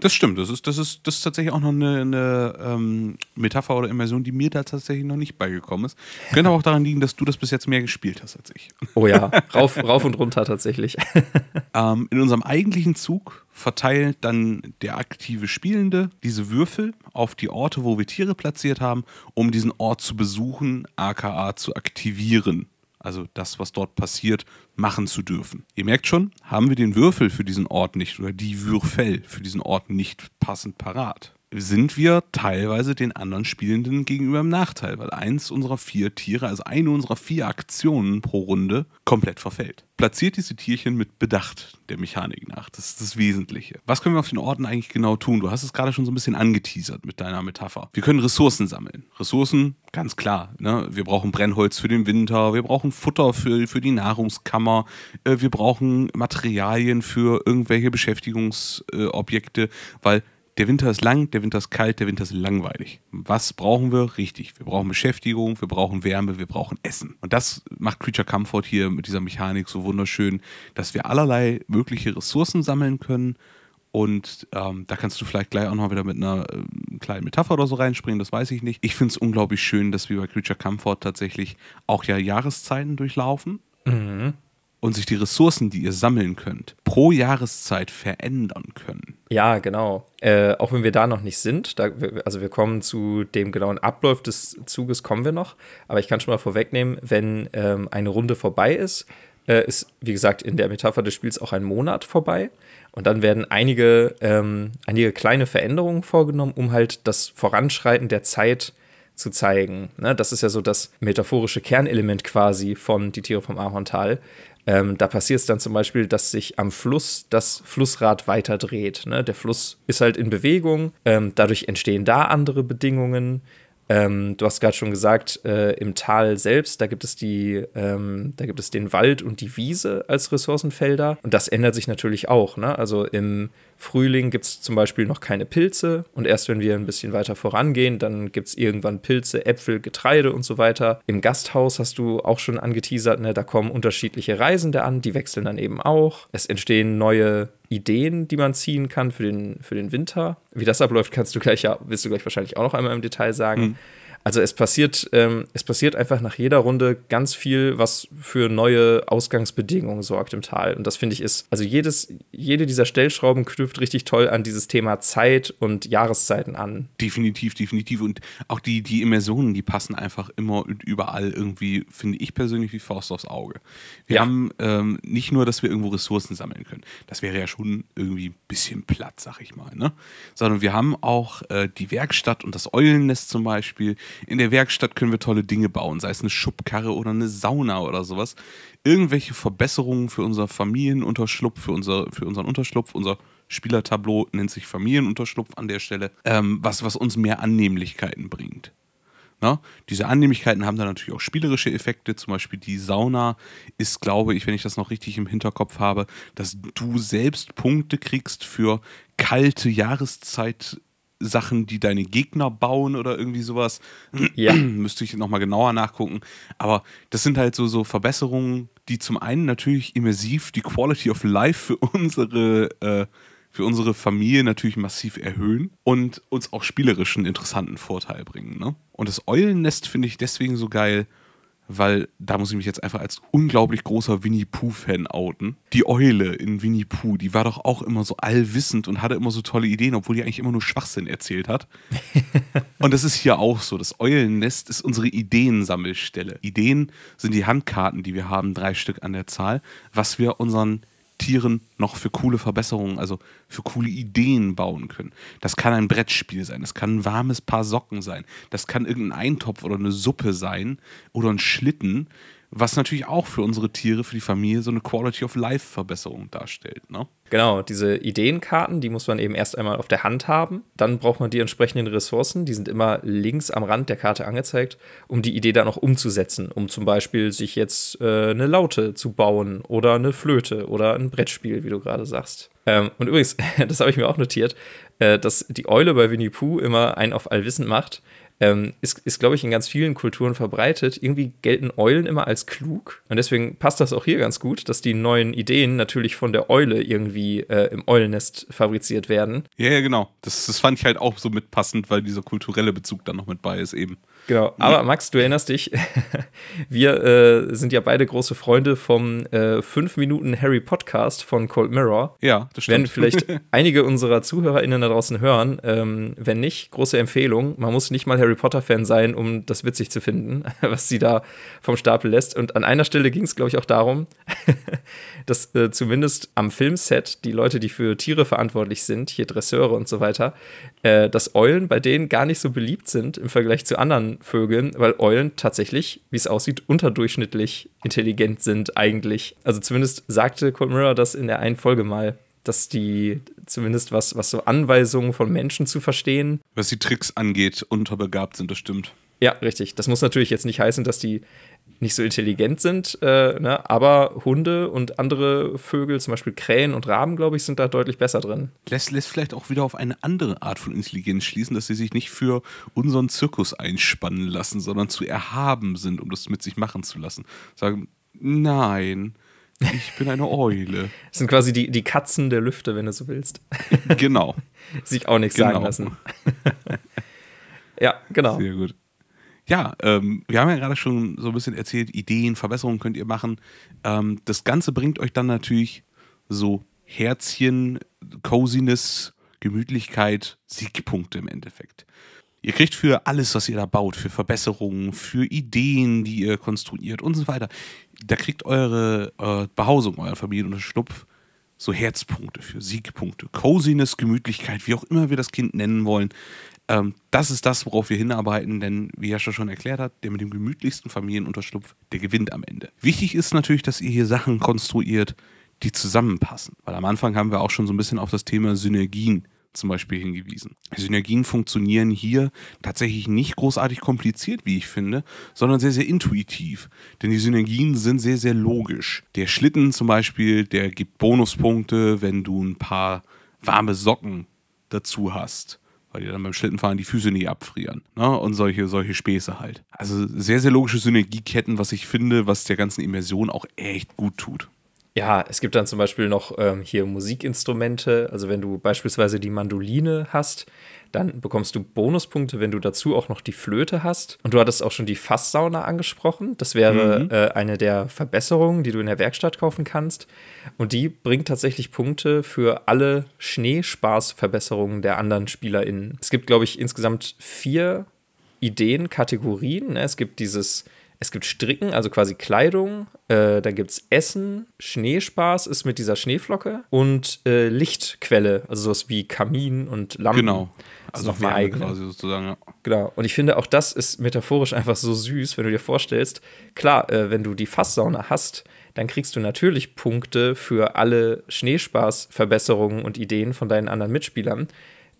[0.00, 3.76] Das stimmt, das ist, das ist, das ist tatsächlich auch noch eine, eine ähm, Metapher
[3.76, 5.98] oder Immersion, die mir da tatsächlich noch nicht beigekommen ist.
[6.32, 8.68] Könnte aber auch daran liegen, dass du das bis jetzt mehr gespielt hast als ich.
[8.94, 10.96] Oh ja, rauf, rauf und runter tatsächlich.
[11.74, 17.84] Ähm, in unserem eigentlichen Zug verteilt dann der aktive Spielende diese Würfel auf die Orte,
[17.84, 19.04] wo wir Tiere platziert haben,
[19.34, 22.68] um diesen Ort zu besuchen, aka zu aktivieren.
[22.98, 24.44] Also das, was dort passiert,
[24.76, 25.64] machen zu dürfen.
[25.74, 29.40] Ihr merkt schon, haben wir den Würfel für diesen Ort nicht oder die Würfel für
[29.40, 35.10] diesen Ort nicht passend parat, sind wir teilweise den anderen Spielenden gegenüber im Nachteil, weil
[35.10, 39.84] eins unserer vier Tiere, also eine unserer vier Aktionen pro Runde, komplett verfällt.
[39.96, 42.68] Platziert diese Tierchen mit Bedacht der Mechanik nach.
[42.70, 43.80] Das ist das Wesentliche.
[43.86, 45.40] Was können wir auf den Orten eigentlich genau tun?
[45.40, 47.88] Du hast es gerade schon so ein bisschen angeteasert mit deiner Metapher.
[47.94, 49.06] Wir können Ressourcen sammeln.
[49.18, 50.54] Ressourcen, ganz klar.
[50.58, 50.86] Ne?
[50.90, 54.84] Wir brauchen Brennholz für den Winter, wir brauchen Futter für, für die Nahrungskammer,
[55.24, 59.70] äh, wir brauchen Materialien für irgendwelche Beschäftigungsobjekte,
[60.02, 60.22] weil
[60.58, 63.00] der Winter ist lang, der Winter ist kalt, der Winter ist langweilig.
[63.12, 64.18] Was brauchen wir?
[64.18, 67.16] Richtig, wir brauchen Beschäftigung, wir brauchen Wärme, wir brauchen Essen.
[67.20, 70.40] Und das macht Creature Comfort hier mit dieser Mechanik so wunderschön,
[70.74, 73.36] dass wir allerlei mögliche Ressourcen sammeln können.
[73.92, 77.54] Und ähm, da kannst du vielleicht gleich auch noch wieder mit einer äh, kleinen Metapher
[77.54, 78.84] oder so reinspringen, das weiß ich nicht.
[78.84, 83.60] Ich finde es unglaublich schön, dass wir bei Creature Comfort tatsächlich auch ja Jahreszeiten durchlaufen.
[84.80, 89.18] Und sich die Ressourcen, die ihr sammeln könnt, pro Jahreszeit verändern können.
[89.30, 90.06] Ja, genau.
[90.20, 91.90] Äh, auch wenn wir da noch nicht sind, da,
[92.24, 95.56] also wir kommen zu dem genauen Ablauf des Zuges, kommen wir noch.
[95.88, 99.06] Aber ich kann schon mal vorwegnehmen, wenn ähm, eine Runde vorbei ist,
[99.48, 102.50] äh, ist, wie gesagt, in der Metapher des Spiels auch ein Monat vorbei.
[102.92, 108.72] Und dann werden einige, ähm, einige kleine Veränderungen vorgenommen, um halt das Voranschreiten der Zeit
[109.14, 109.90] zu zeigen.
[109.96, 110.14] Ne?
[110.14, 114.20] Das ist ja so das metaphorische Kernelement quasi von Die Tiere vom Ahorntal.
[114.68, 119.06] Ähm, da passiert es dann zum Beispiel, dass sich am Fluss das Flussrad weiter dreht.
[119.06, 119.24] Ne?
[119.24, 123.40] Der Fluss ist halt in Bewegung, ähm, dadurch entstehen da andere Bedingungen.
[123.88, 128.34] Ähm, du hast gerade schon gesagt, äh, im Tal selbst, da gibt es die, ähm,
[128.36, 131.18] da gibt es den Wald und die Wiese als Ressourcenfelder.
[131.22, 132.56] Und das ändert sich natürlich auch.
[132.56, 132.78] Ne?
[132.78, 136.84] Also im Frühling gibt es zum Beispiel noch keine Pilze und erst wenn wir ein
[136.84, 141.00] bisschen weiter vorangehen, dann gibt es irgendwann Pilze, Äpfel, Getreide und so weiter.
[141.06, 143.32] Im Gasthaus hast du auch schon angeteasert, ne?
[143.32, 146.26] da kommen unterschiedliche Reisende an, die wechseln dann eben auch.
[146.32, 150.38] Es entstehen neue Ideen, die man ziehen kann für den, für den Winter.
[150.52, 153.02] Wie das abläuft, kannst du gleich ja, willst du gleich wahrscheinlich auch noch einmal im
[153.02, 153.62] Detail sagen.
[153.62, 153.76] Mhm.
[154.24, 159.02] Also es passiert, ähm, es passiert einfach nach jeder Runde ganz viel, was für neue
[159.06, 160.74] Ausgangsbedingungen sorgt im Tal.
[160.74, 164.68] Und das finde ich ist, also jedes, jede dieser Stellschrauben knüpft richtig toll an dieses
[164.68, 166.88] Thema Zeit und Jahreszeiten an.
[167.00, 168.02] Definitiv, definitiv.
[168.02, 172.72] Und auch die, die Immersionen, die passen einfach immer und überall irgendwie, finde ich persönlich,
[172.72, 173.60] wie Faust aufs Auge.
[174.06, 174.22] Wir ja.
[174.22, 176.82] haben ähm, nicht nur, dass wir irgendwo Ressourcen sammeln können.
[177.06, 179.74] Das wäre ja schon irgendwie ein bisschen platt, sag ich mal.
[179.74, 179.92] Ne?
[180.34, 183.96] Sondern wir haben auch äh, die Werkstatt und das Eulennest zum Beispiel
[184.26, 187.80] in der Werkstatt können wir tolle Dinge bauen, sei es eine Schubkarre oder eine Sauna
[187.80, 188.34] oder sowas.
[188.84, 193.18] Irgendwelche Verbesserungen für unser Familienunterschlupf, für, unser, für unseren Unterschlupf, unser
[193.48, 198.72] Spielertableau nennt sich Familienunterschlupf an der Stelle, ähm, was, was uns mehr Annehmlichkeiten bringt.
[199.40, 202.16] Na, diese Annehmlichkeiten haben dann natürlich auch spielerische Effekte.
[202.16, 203.36] Zum Beispiel die Sauna
[203.76, 207.98] ist, glaube ich, wenn ich das noch richtig im Hinterkopf habe, dass du selbst Punkte
[207.98, 208.80] kriegst für
[209.16, 210.80] kalte Jahreszeit
[211.20, 213.80] Sachen, die deine Gegner bauen oder irgendwie sowas.
[214.34, 214.52] Ja.
[214.54, 216.20] Müsste ich nochmal genauer nachgucken.
[216.58, 221.24] Aber das sind halt so, so Verbesserungen, die zum einen natürlich immersiv die Quality of
[221.24, 223.06] Life für unsere, äh,
[223.50, 228.58] für unsere Familie natürlich massiv erhöhen und uns auch spielerisch einen interessanten Vorteil bringen.
[228.58, 228.76] Ne?
[228.92, 231.06] Und das Eulennest finde ich deswegen so geil,
[231.68, 235.56] weil da muss ich mich jetzt einfach als unglaublich großer Winnie Pooh-Fan outen.
[235.74, 239.30] Die Eule in Winnie Pooh, die war doch auch immer so allwissend und hatte immer
[239.30, 241.68] so tolle Ideen, obwohl die eigentlich immer nur Schwachsinn erzählt hat.
[242.78, 243.76] und das ist hier auch so.
[243.76, 246.38] Das Eulennest ist unsere Ideensammelstelle.
[246.40, 249.60] Ideen sind die Handkarten, die wir haben, drei Stück an der Zahl,
[249.92, 250.80] was wir unseren
[251.18, 255.12] Tieren noch für coole Verbesserungen, also für coole Ideen bauen können.
[255.40, 259.18] Das kann ein Brettspiel sein, das kann ein warmes Paar Socken sein, das kann irgendein
[259.18, 260.78] Eintopf oder eine Suppe sein
[261.12, 262.08] oder ein Schlitten,
[262.50, 266.30] was natürlich auch für unsere Tiere, für die Familie so eine Quality of Life Verbesserung
[266.30, 266.90] darstellt.
[266.90, 267.06] Ne?
[267.30, 270.62] Genau, diese Ideenkarten, die muss man eben erst einmal auf der Hand haben.
[270.76, 274.78] Dann braucht man die entsprechenden Ressourcen, die sind immer links am Rand der Karte angezeigt,
[275.08, 279.12] um die Idee dann auch umzusetzen, um zum Beispiel sich jetzt äh, eine Laute zu
[279.12, 282.50] bauen oder eine Flöte oder ein Brettspiel, wie du gerade sagst.
[282.64, 283.36] Ähm, und übrigens,
[283.68, 284.56] das habe ich mir auch notiert,
[285.00, 288.02] äh, dass die Eule bei Winnie Pooh immer einen auf allwissend macht
[288.40, 291.02] ähm, ist, ist glaube ich, in ganz vielen Kulturen verbreitet.
[291.02, 293.02] Irgendwie gelten Eulen immer als klug.
[293.08, 296.50] Und deswegen passt das auch hier ganz gut, dass die neuen Ideen natürlich von der
[296.50, 299.44] Eule irgendwie äh, im Eulennest fabriziert werden.
[299.56, 300.10] Ja, ja, genau.
[300.22, 303.42] Das, das fand ich halt auch so mitpassend, weil dieser kulturelle Bezug dann noch mit
[303.42, 303.98] bei ist eben.
[304.28, 305.70] Genau, aber Max, du erinnerst dich,
[306.68, 311.70] wir äh, sind ja beide große Freunde vom äh, 5 Minuten Harry Podcast von Cold
[311.70, 312.14] Mirror.
[312.20, 312.76] Ja, das stimmt.
[312.76, 315.62] Werden vielleicht einige unserer ZuhörerInnen da draußen hören.
[315.64, 317.54] Ähm, wenn nicht, große Empfehlung.
[317.56, 321.22] Man muss nicht mal Harry Potter-Fan sein, um das witzig zu finden, was sie da
[321.62, 322.36] vom Stapel lässt.
[322.36, 324.08] Und an einer Stelle ging es, glaube ich, auch darum,
[325.24, 329.88] dass äh, zumindest am Filmset die Leute, die für Tiere verantwortlich sind, hier Dresseure und
[329.88, 330.34] so weiter,
[330.82, 334.72] äh, dass Eulen bei denen gar nicht so beliebt sind im Vergleich zu anderen Vögeln,
[334.76, 339.36] weil Eulen tatsächlich, wie es aussieht, unterdurchschnittlich intelligent sind eigentlich.
[339.44, 344.16] Also zumindest sagte Cold Mirror das in der einen Folge mal, dass die zumindest was,
[344.16, 346.40] was so Anweisungen von Menschen zu verstehen.
[346.54, 348.92] Was die Tricks angeht, unterbegabt sind, das stimmt.
[349.20, 349.74] Ja, richtig.
[349.74, 351.22] Das muss natürlich jetzt nicht heißen, dass die
[351.80, 353.68] nicht so intelligent sind, äh, ne?
[353.70, 357.98] aber Hunde und andere Vögel, zum Beispiel Krähen und Raben, glaube ich, sind da deutlich
[357.98, 358.50] besser drin.
[358.68, 361.92] Lässt, lässt vielleicht auch wieder auf eine andere Art von Intelligenz schließen, dass sie sich
[361.92, 362.42] nicht für
[362.74, 367.24] unseren Zirkus einspannen lassen, sondern zu erhaben sind, um das mit sich machen zu lassen.
[367.54, 369.14] Sagen, nein.
[369.60, 370.90] Ich bin eine Eule.
[371.10, 373.40] Das sind quasi die, die Katzen der Lüfte, wenn du so willst.
[373.96, 374.36] Genau.
[374.84, 375.52] Sich auch nichts genau.
[375.52, 375.96] sagen lassen.
[377.80, 378.38] ja, genau.
[378.38, 378.74] Sehr gut.
[379.48, 383.06] Ja, ähm, wir haben ja gerade schon so ein bisschen erzählt, Ideen, Verbesserungen könnt ihr
[383.06, 383.40] machen.
[383.82, 385.84] Ähm, das Ganze bringt euch dann natürlich
[386.28, 387.78] so Herzchen,
[388.22, 391.86] Coziness, Gemütlichkeit, Siegpunkte im Endeffekt.
[392.42, 397.00] Ihr kriegt für alles, was ihr da baut, für Verbesserungen, für Ideen, die ihr konstruiert
[397.00, 397.48] und so weiter,
[398.04, 401.06] da kriegt eure, eure Behausung, euer Familienunterschlupf
[401.56, 406.10] so Herzpunkte für Siegpunkte, Coziness, Gemütlichkeit, wie auch immer wir das Kind nennen wollen.
[406.68, 410.20] Ähm, das ist das, worauf wir hinarbeiten, denn wie Jascha schon erklärt hat, der mit
[410.20, 412.70] dem gemütlichsten Familienunterschlupf, der gewinnt am Ende.
[412.80, 415.16] Wichtig ist natürlich, dass ihr hier Sachen konstruiert,
[415.62, 418.54] die zusammenpassen, weil am Anfang haben wir auch schon so ein bisschen auf das Thema
[418.54, 420.56] Synergien zum Beispiel hingewiesen.
[420.76, 422.30] Synergien funktionieren hier
[422.62, 425.04] tatsächlich nicht großartig kompliziert, wie ich finde,
[425.34, 426.68] sondern sehr, sehr intuitiv.
[427.02, 429.04] Denn die Synergien sind sehr, sehr logisch.
[429.16, 433.02] Der Schlitten zum Beispiel, der gibt Bonuspunkte, wenn du ein paar
[433.40, 434.26] warme Socken
[434.68, 435.58] dazu hast.
[435.92, 437.82] Weil dir dann beim Schlittenfahren die Füße nie abfrieren.
[437.96, 438.18] Ne?
[438.18, 439.62] Und solche, solche Späße halt.
[439.70, 444.18] Also sehr, sehr logische Synergieketten, was ich finde, was der ganzen Immersion auch echt gut
[444.18, 444.48] tut.
[444.98, 448.08] Ja, es gibt dann zum Beispiel noch ähm, hier Musikinstrumente.
[448.10, 450.46] Also wenn du beispielsweise die Mandoline hast,
[450.92, 454.18] dann bekommst du Bonuspunkte, wenn du dazu auch noch die Flöte hast.
[454.22, 456.36] Und du hattest auch schon die Fasssauna angesprochen.
[456.38, 457.10] Das wäre mhm.
[457.10, 460.06] äh, eine der Verbesserungen, die du in der Werkstatt kaufen kannst.
[460.56, 465.98] Und die bringt tatsächlich Punkte für alle Schneespaßverbesserungen der anderen SpielerInnen.
[466.00, 467.86] Es gibt, glaube ich, insgesamt vier
[468.40, 469.74] Ideen, Kategorien.
[469.74, 469.82] Ne?
[469.82, 470.64] Es gibt dieses
[471.00, 472.88] es gibt Stricken, also quasi Kleidung.
[473.06, 474.46] Äh, dann gibt es Essen.
[474.58, 476.64] Schneespaß ist mit dieser Schneeflocke.
[476.70, 480.20] Und äh, Lichtquelle, also sowas wie Kamin und Lampen.
[480.20, 480.50] Genau.
[480.92, 481.60] Also nochmal eigen.
[481.60, 482.36] Quasi sozusagen, ja.
[482.62, 482.92] Genau.
[482.96, 486.20] Und ich finde, auch das ist metaphorisch einfach so süß, wenn du dir vorstellst,
[486.54, 492.84] klar, äh, wenn du die Fasssauna hast, dann kriegst du natürlich Punkte für alle Schneespaßverbesserungen
[492.84, 494.48] und Ideen von deinen anderen Mitspielern.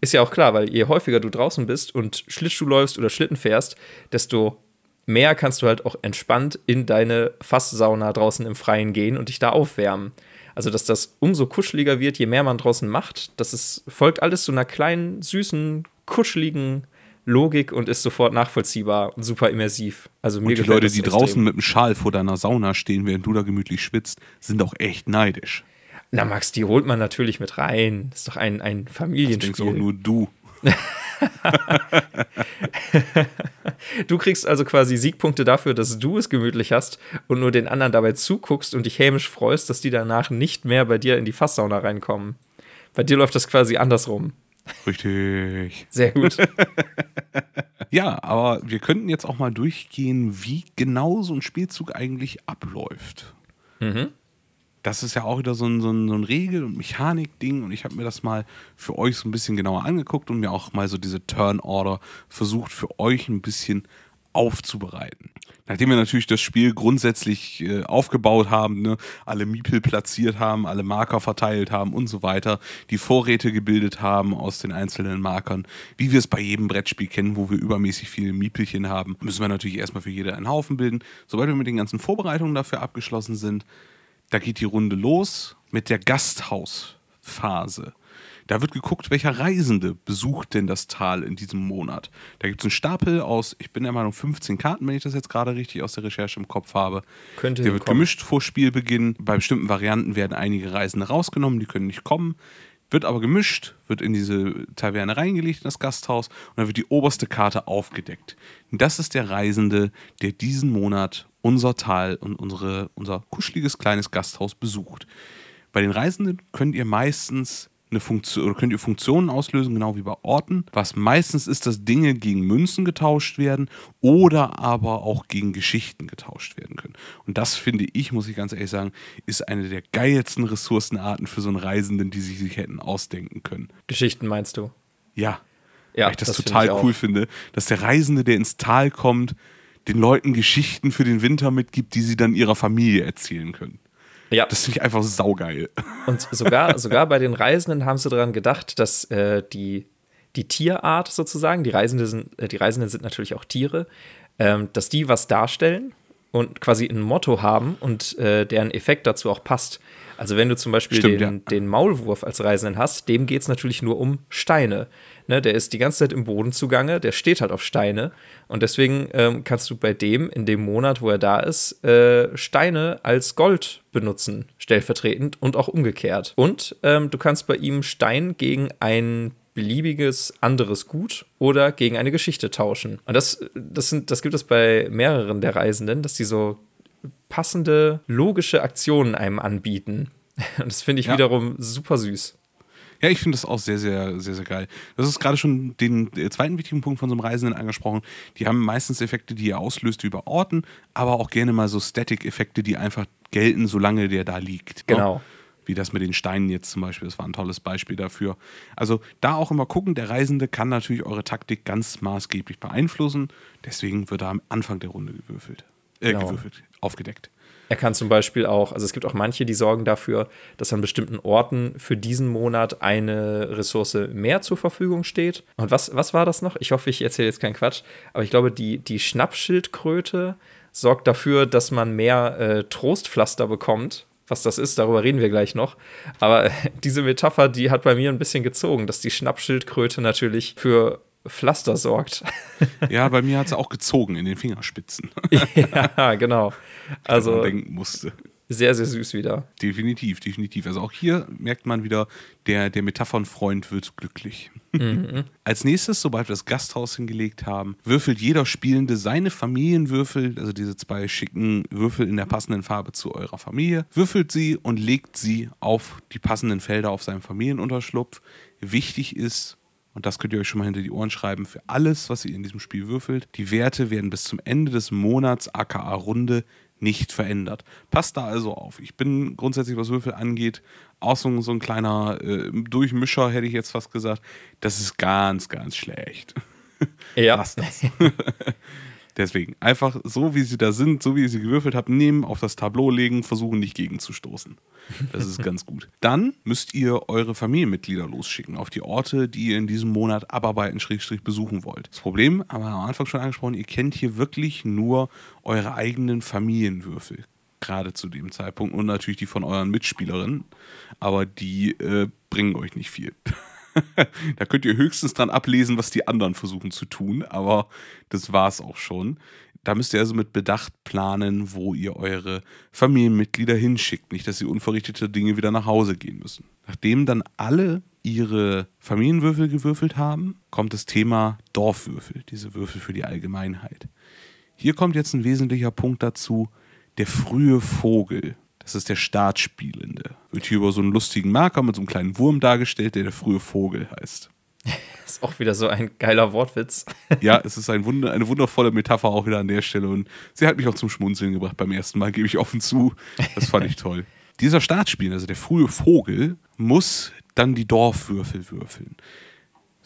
[0.00, 3.36] Ist ja auch klar, weil je häufiger du draußen bist und Schlittschuh läufst oder Schlitten
[3.36, 3.76] fährst,
[4.12, 4.56] desto
[5.06, 9.38] mehr kannst du halt auch entspannt in deine Fasssauna draußen im Freien gehen und dich
[9.38, 10.12] da aufwärmen.
[10.58, 13.30] Also, dass das umso kuscheliger wird, je mehr man draußen macht.
[13.36, 16.84] Das ist, folgt alles so einer kleinen, süßen, kuscheligen
[17.24, 20.08] Logik und ist sofort nachvollziehbar und super immersiv.
[20.20, 21.12] Also mir und die Leute, die extrem.
[21.12, 24.74] draußen mit dem Schal vor deiner Sauna stehen, während du da gemütlich schwitzt, sind auch
[24.80, 25.62] echt neidisch.
[26.10, 28.08] Na, Max, die holt man natürlich mit rein.
[28.10, 29.50] Das ist doch ein, ein Familienspiel.
[29.50, 30.28] Das denkst auch nur du.
[34.06, 37.92] Du kriegst also quasi Siegpunkte dafür, dass du es gemütlich hast und nur den anderen
[37.92, 41.32] dabei zuguckst und dich hämisch freust, dass die danach nicht mehr bei dir in die
[41.32, 42.36] Fasssauna reinkommen.
[42.94, 44.32] Bei dir läuft das quasi andersrum.
[44.86, 45.86] Richtig.
[45.88, 46.36] Sehr gut.
[47.90, 53.34] ja, aber wir könnten jetzt auch mal durchgehen, wie genau so ein Spielzug eigentlich abläuft.
[53.80, 54.12] Mhm
[54.88, 57.72] das ist ja auch wieder so ein, so ein, so ein Regel- und Mechanik-Ding und
[57.72, 60.72] ich habe mir das mal für euch so ein bisschen genauer angeguckt und mir auch
[60.72, 63.86] mal so diese Turn-Order versucht für euch ein bisschen
[64.32, 65.28] aufzubereiten.
[65.66, 68.96] Nachdem wir natürlich das Spiel grundsätzlich äh, aufgebaut haben, ne,
[69.26, 74.32] alle Miepel platziert haben, alle Marker verteilt haben und so weiter, die Vorräte gebildet haben
[74.32, 75.66] aus den einzelnen Markern,
[75.98, 79.48] wie wir es bei jedem Brettspiel kennen, wo wir übermäßig viele Miepelchen haben, müssen wir
[79.48, 81.00] natürlich erstmal für jede einen Haufen bilden.
[81.26, 83.66] Sobald wir mit den ganzen Vorbereitungen dafür abgeschlossen sind,
[84.30, 87.92] da geht die Runde los mit der Gasthausphase.
[88.48, 92.10] Da wird geguckt, welcher Reisende besucht denn das Tal in diesem Monat.
[92.38, 95.12] Da gibt es einen Stapel aus, ich bin der Meinung, 15 Karten, wenn ich das
[95.12, 97.02] jetzt gerade richtig aus der Recherche im Kopf habe.
[97.36, 97.98] Könnte der wird kommen.
[97.98, 99.16] gemischt vor Spielbeginn.
[99.18, 102.36] Bei bestimmten Varianten werden einige Reisende rausgenommen, die können nicht kommen.
[102.90, 106.86] Wird aber gemischt, wird in diese Taverne reingelegt, in das Gasthaus, und dann wird die
[106.86, 108.38] oberste Karte aufgedeckt.
[108.72, 114.54] Das ist der Reisende, der diesen Monat unser Tal und unsere, unser kuscheliges kleines Gasthaus
[114.54, 115.06] besucht.
[115.72, 120.02] Bei den Reisenden könnt ihr meistens eine Funktion oder könnt ihr Funktionen auslösen, genau wie
[120.02, 120.64] bei Orten.
[120.72, 123.70] Was meistens ist, dass Dinge gegen Münzen getauscht werden
[124.00, 126.94] oder aber auch gegen Geschichten getauscht werden können.
[127.26, 128.92] Und das finde ich, muss ich ganz ehrlich sagen,
[129.26, 133.68] ist eine der geilsten Ressourcenarten für so einen Reisenden, die sich, sich hätten ausdenken können.
[133.86, 134.70] Geschichten meinst du?
[135.14, 135.40] Ja.
[135.94, 138.56] Ja, weil ich das, das total find ich cool finde, dass der Reisende, der ins
[138.56, 139.34] Tal kommt,
[139.88, 143.78] den Leuten Geschichten für den Winter mitgibt, die sie dann ihrer Familie erzählen können.
[144.30, 144.46] Ja.
[144.46, 145.70] Das finde ich einfach saugeil.
[146.06, 149.86] Und sogar, sogar bei den Reisenden haben sie daran gedacht, dass äh, die,
[150.36, 153.86] die Tierart sozusagen, die Reisenden sind, äh, die Reisenden sind natürlich auch Tiere,
[154.38, 155.94] ähm, dass die was darstellen
[156.30, 159.80] und quasi ein Motto haben und äh, deren Effekt dazu auch passt.
[160.18, 161.50] Also wenn du zum Beispiel Stimmt, den, ja.
[161.50, 164.88] den Maulwurf als Reisenden hast, dem geht es natürlich nur um Steine.
[165.28, 168.12] Ne, der ist die ganze Zeit im Boden zugange, der steht halt auf Steine.
[168.48, 172.34] Und deswegen ähm, kannst du bei dem in dem Monat, wo er da ist, äh,
[172.34, 176.32] Steine als Gold benutzen, stellvertretend und auch umgekehrt.
[176.34, 182.10] Und ähm, du kannst bei ihm Stein gegen ein beliebiges anderes Gut oder gegen eine
[182.10, 183.00] Geschichte tauschen.
[183.04, 186.58] Und das, das, sind, das gibt es bei mehreren der Reisenden, dass die so
[187.28, 190.10] passende, logische Aktionen einem anbieten.
[190.58, 191.12] Und das finde ich ja.
[191.12, 192.38] wiederum super süß.
[193.00, 194.68] Ja, ich finde das auch sehr, sehr, sehr, sehr geil.
[194.96, 198.02] Das ist gerade schon den zweiten wichtigen Punkt von so einem Reisenden angesprochen.
[198.36, 200.62] Die haben meistens Effekte, die ihr auslöst über Orten,
[200.94, 204.88] aber auch gerne mal so Static-Effekte, die einfach gelten, solange der da liegt.
[204.88, 204.96] Ne?
[204.96, 205.20] Genau.
[205.64, 208.36] Wie das mit den Steinen jetzt zum Beispiel, das war ein tolles Beispiel dafür.
[208.74, 213.28] Also da auch immer gucken, der Reisende kann natürlich eure Taktik ganz maßgeblich beeinflussen.
[213.64, 215.64] Deswegen wird er am Anfang der Runde gewürfelt.
[216.00, 216.26] Äh, genau.
[216.26, 217.30] gewürfelt, aufgedeckt.
[217.68, 220.80] Er kann zum Beispiel auch, also es gibt auch manche, die sorgen dafür, dass an
[220.80, 225.44] bestimmten Orten für diesen Monat eine Ressource mehr zur Verfügung steht.
[225.56, 226.56] Und was, was war das noch?
[226.60, 230.36] Ich hoffe, ich erzähle jetzt keinen Quatsch, aber ich glaube, die, die Schnappschildkröte
[230.72, 234.06] sorgt dafür, dass man mehr äh, Trostpflaster bekommt.
[234.30, 235.76] Was das ist, darüber reden wir gleich noch.
[236.20, 236.50] Aber
[236.84, 241.76] diese Metapher, die hat bei mir ein bisschen gezogen, dass die Schnappschildkröte natürlich für Pflaster
[241.76, 242.24] sorgt.
[242.90, 245.10] Ja, bei mir hat es auch gezogen in den Fingerspitzen.
[245.54, 246.52] ja, genau.
[247.04, 248.12] Also man denken musste.
[248.50, 249.46] Sehr, sehr süß wieder.
[249.60, 250.66] Definitiv, definitiv.
[250.66, 252.08] Also auch hier merkt man wieder,
[252.46, 254.50] der, der Metaphernfreund wird glücklich.
[254.72, 255.24] Mhm.
[255.44, 260.76] Als nächstes, sobald wir das Gasthaus hingelegt haben, würfelt jeder Spielende seine Familienwürfel, also diese
[260.76, 265.50] zwei schicken Würfel in der passenden Farbe zu eurer Familie, würfelt sie und legt sie
[265.60, 268.22] auf die passenden Felder auf seinem Familienunterschlupf.
[268.60, 269.57] Wichtig ist,
[269.98, 272.32] und das könnt ihr euch schon mal hinter die Ohren schreiben, für alles, was ihr
[272.32, 273.28] in diesem Spiel würfelt.
[273.34, 276.44] Die Werte werden bis zum Ende des Monats, aka Runde,
[276.78, 277.64] nicht verändert.
[277.90, 278.78] Passt da also auf.
[278.78, 280.62] Ich bin grundsätzlich, was Würfel angeht,
[281.00, 284.22] auch so, so ein kleiner äh, Durchmischer, hätte ich jetzt fast gesagt.
[284.60, 286.32] Das ist ganz, ganz schlecht.
[287.16, 287.34] Ja.
[287.34, 287.80] Lass das.
[289.18, 292.38] Deswegen einfach so, wie sie da sind, so wie ihr sie gewürfelt habt, nehmen, auf
[292.38, 294.56] das Tableau legen, versuchen nicht gegenzustoßen.
[295.12, 295.88] Das ist ganz gut.
[296.00, 300.78] Dann müsst ihr eure Familienmitglieder losschicken auf die Orte, die ihr in diesem Monat abarbeiten,
[300.78, 301.88] Schrägstrich besuchen wollt.
[301.90, 305.08] Das Problem, haben wir am Anfang schon angesprochen, ihr kennt hier wirklich nur
[305.42, 307.24] eure eigenen Familienwürfel.
[307.58, 310.44] Gerade zu dem Zeitpunkt und natürlich die von euren Mitspielerinnen.
[311.00, 313.12] Aber die äh, bringen euch nicht viel.
[314.36, 317.68] da könnt ihr höchstens dran ablesen, was die anderen versuchen zu tun, aber
[318.08, 319.18] das war es auch schon.
[319.64, 324.12] Da müsst ihr also mit Bedacht planen, wo ihr eure Familienmitglieder hinschickt.
[324.12, 326.44] Nicht, dass sie unverrichtete Dinge wieder nach Hause gehen müssen.
[326.66, 333.04] Nachdem dann alle ihre Familienwürfel gewürfelt haben, kommt das Thema Dorfwürfel, diese Würfel für die
[333.04, 333.88] Allgemeinheit.
[334.56, 336.48] Hier kommt jetzt ein wesentlicher Punkt dazu,
[336.96, 338.36] der frühe Vogel.
[338.68, 340.10] Das ist der Startspielende.
[340.30, 343.12] Wird hier über so einen lustigen Marker mit so einem kleinen Wurm dargestellt, der der
[343.12, 344.28] frühe Vogel heißt.
[344.62, 344.74] Das
[345.06, 346.84] ist auch wieder so ein geiler Wortwitz.
[347.22, 350.46] Ja, es ist ein Wunder, eine wundervolle Metapher auch wieder an der Stelle und sie
[350.46, 352.92] hat mich auch zum Schmunzeln gebracht beim ersten Mal, gebe ich offen zu.
[353.34, 354.04] Das fand ich toll.
[354.40, 358.96] Dieser Startspiel, also der frühe Vogel, muss dann die Dorfwürfel würfeln.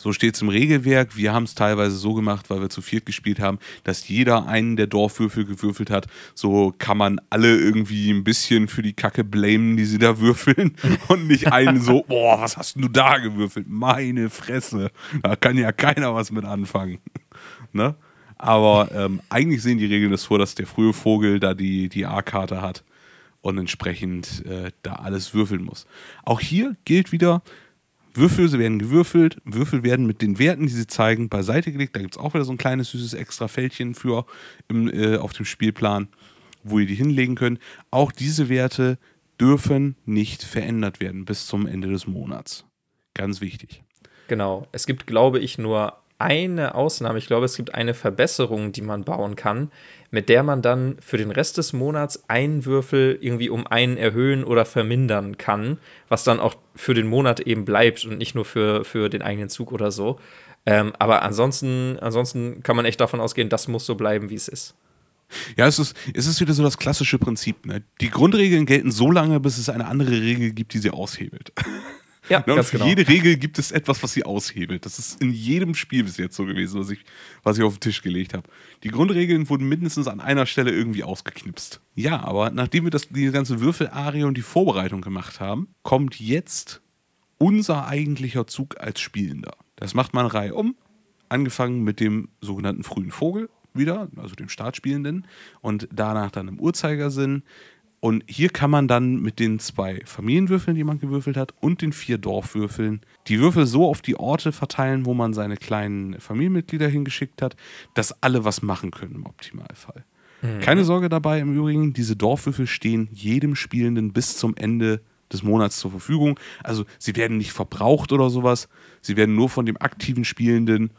[0.03, 1.17] So steht es im Regelwerk.
[1.17, 4.75] Wir haben es teilweise so gemacht, weil wir zu viert gespielt haben, dass jeder einen
[4.75, 6.09] der Dorfwürfel gewürfelt hat.
[6.35, 10.75] So kann man alle irgendwie ein bisschen für die Kacke blamen, die sie da würfeln.
[11.07, 13.69] Und nicht einen so, boah, was hast du da gewürfelt?
[13.69, 14.91] Meine Fresse.
[15.23, 16.99] Da kann ja keiner was mit anfangen.
[17.73, 17.95] ne?
[18.39, 22.07] Aber ähm, eigentlich sehen die Regeln das vor, dass der frühe Vogel da die, die
[22.07, 22.83] A-Karte hat
[23.41, 25.87] und entsprechend äh, da alles würfeln muss.
[26.25, 27.43] Auch hier gilt wieder,
[28.15, 31.97] Würfel werden gewürfelt, Würfel werden mit den Werten, die sie zeigen, beiseite gelegt.
[31.97, 34.27] Da gibt es auch wieder so ein kleines süßes extra Fältchen für
[34.69, 36.09] im, äh, auf dem Spielplan,
[36.63, 37.59] wo ihr die hinlegen könnt.
[37.91, 38.99] Auch diese Werte
[39.41, 42.65] dürfen nicht verändert werden bis zum Ende des Monats.
[43.15, 43.83] Ganz wichtig.
[44.29, 44.67] Genau.
[44.73, 47.19] Es gibt, glaube ich, nur eine Ausnahme.
[47.19, 49.71] Ich glaube, es gibt eine Verbesserung, die man bauen kann,
[50.13, 54.45] mit der man dann für den Rest des Monats einen Würfel irgendwie um einen erhöhen
[54.45, 58.85] oder vermindern kann, was dann auch für den Monat eben bleibt und nicht nur für,
[58.85, 60.21] für den eigenen Zug oder so.
[60.67, 64.49] Ähm, aber ansonsten, ansonsten kann man echt davon ausgehen, das muss so bleiben, wie es
[64.49, 64.77] ist.
[65.57, 67.65] Ja, es ist, es ist wieder so das klassische Prinzip.
[67.65, 67.83] Ne?
[68.03, 71.53] Die Grundregeln gelten so lange, bis es eine andere Regel gibt, die sie aushebelt.
[72.29, 72.89] Ja, ne, und für genau.
[72.89, 74.87] jede Regel gibt es etwas, was sie aushebelt.
[74.87, 77.05] Das ist in jedem Spiel bis jetzt so gewesen, was ich,
[77.43, 78.49] was ich auf den Tisch gelegt habe.
[78.85, 81.81] Die Grundregeln wurden mindestens an einer Stelle irgendwie ausgeknipst.
[81.95, 86.81] Ja, aber nachdem wir das, die ganze Würfelarie und die Vorbereitung gemacht haben, kommt jetzt
[87.39, 89.57] unser eigentlicher Zug als Spielender.
[89.75, 90.77] Das macht man Reihe um,
[91.29, 95.27] angefangen mit dem sogenannten frühen Vogel wieder, also dem Startspielenden,
[95.61, 97.43] und danach dann im Uhrzeigersinn,
[98.05, 101.93] und hier kann man dann mit den zwei Familienwürfeln, die man gewürfelt hat, und den
[101.93, 107.41] vier Dorfwürfeln die Würfel so auf die Orte verteilen, wo man seine kleinen Familienmitglieder hingeschickt
[107.43, 107.55] hat,
[107.95, 110.05] dass alle was machen können im Optimalfall.
[110.43, 110.59] Mhm.
[110.59, 115.01] Keine Sorge dabei im Übrigen, diese Dorfwürfel stehen jedem Spielenden bis zum Ende
[115.33, 116.41] des Monats zur Verfügung.
[116.65, 118.69] Also sie werden nicht verbraucht oder sowas.
[119.01, 120.91] Sie werden nur von dem aktiven Spielenden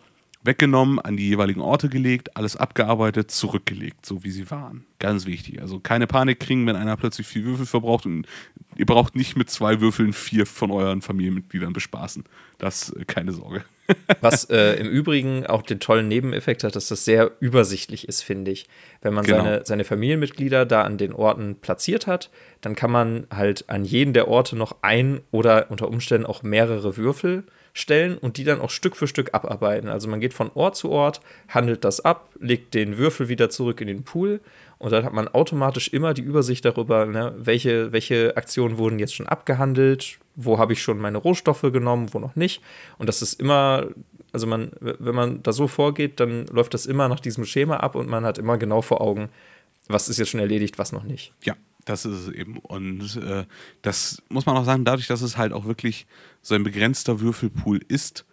[0.44, 4.86] weggenommen, an die jeweiligen Orte gelegt, alles abgearbeitet, zurückgelegt, so wie sie waren.
[5.00, 5.62] Ganz wichtig.
[5.62, 8.28] Also keine Panik kriegen, wenn einer plötzlich vier Würfel verbraucht und
[8.76, 12.24] ihr braucht nicht mit zwei Würfeln vier von euren Familienmitgliedern bespaßen.
[12.58, 13.64] Das äh, keine Sorge.
[14.22, 18.52] Was äh, im Übrigen auch den tollen Nebeneffekt hat, dass das sehr übersichtlich ist, finde
[18.52, 18.68] ich.
[19.02, 19.44] Wenn man genau.
[19.44, 22.30] seine, seine Familienmitglieder da an den Orten platziert hat,
[22.62, 26.96] dann kann man halt an jeden der Orte noch ein oder unter Umständen auch mehrere
[26.96, 29.90] Würfel stellen und die dann auch Stück für Stück abarbeiten.
[29.90, 33.82] Also man geht von Ort zu Ort, handelt das ab, legt den Würfel wieder zurück
[33.82, 34.40] in den Pool
[34.78, 39.16] und dann hat man automatisch immer die Übersicht darüber, ne, welche, welche Aktionen wurden jetzt
[39.16, 42.62] schon abgehandelt, wo habe ich schon meine Rohstoffe genommen, wo noch nicht.
[42.98, 43.88] Und das ist immer,
[44.32, 47.96] also man, wenn man da so vorgeht, dann läuft das immer nach diesem Schema ab
[47.96, 49.30] und man hat immer genau vor Augen,
[49.88, 51.34] was ist jetzt schon erledigt, was noch nicht.
[51.44, 51.56] Ja,
[51.86, 52.58] das ist es eben.
[52.58, 53.46] Und äh,
[53.82, 56.06] das muss man auch sagen, dadurch, dass es halt auch wirklich
[56.42, 58.26] so ein begrenzter Würfelpool ist,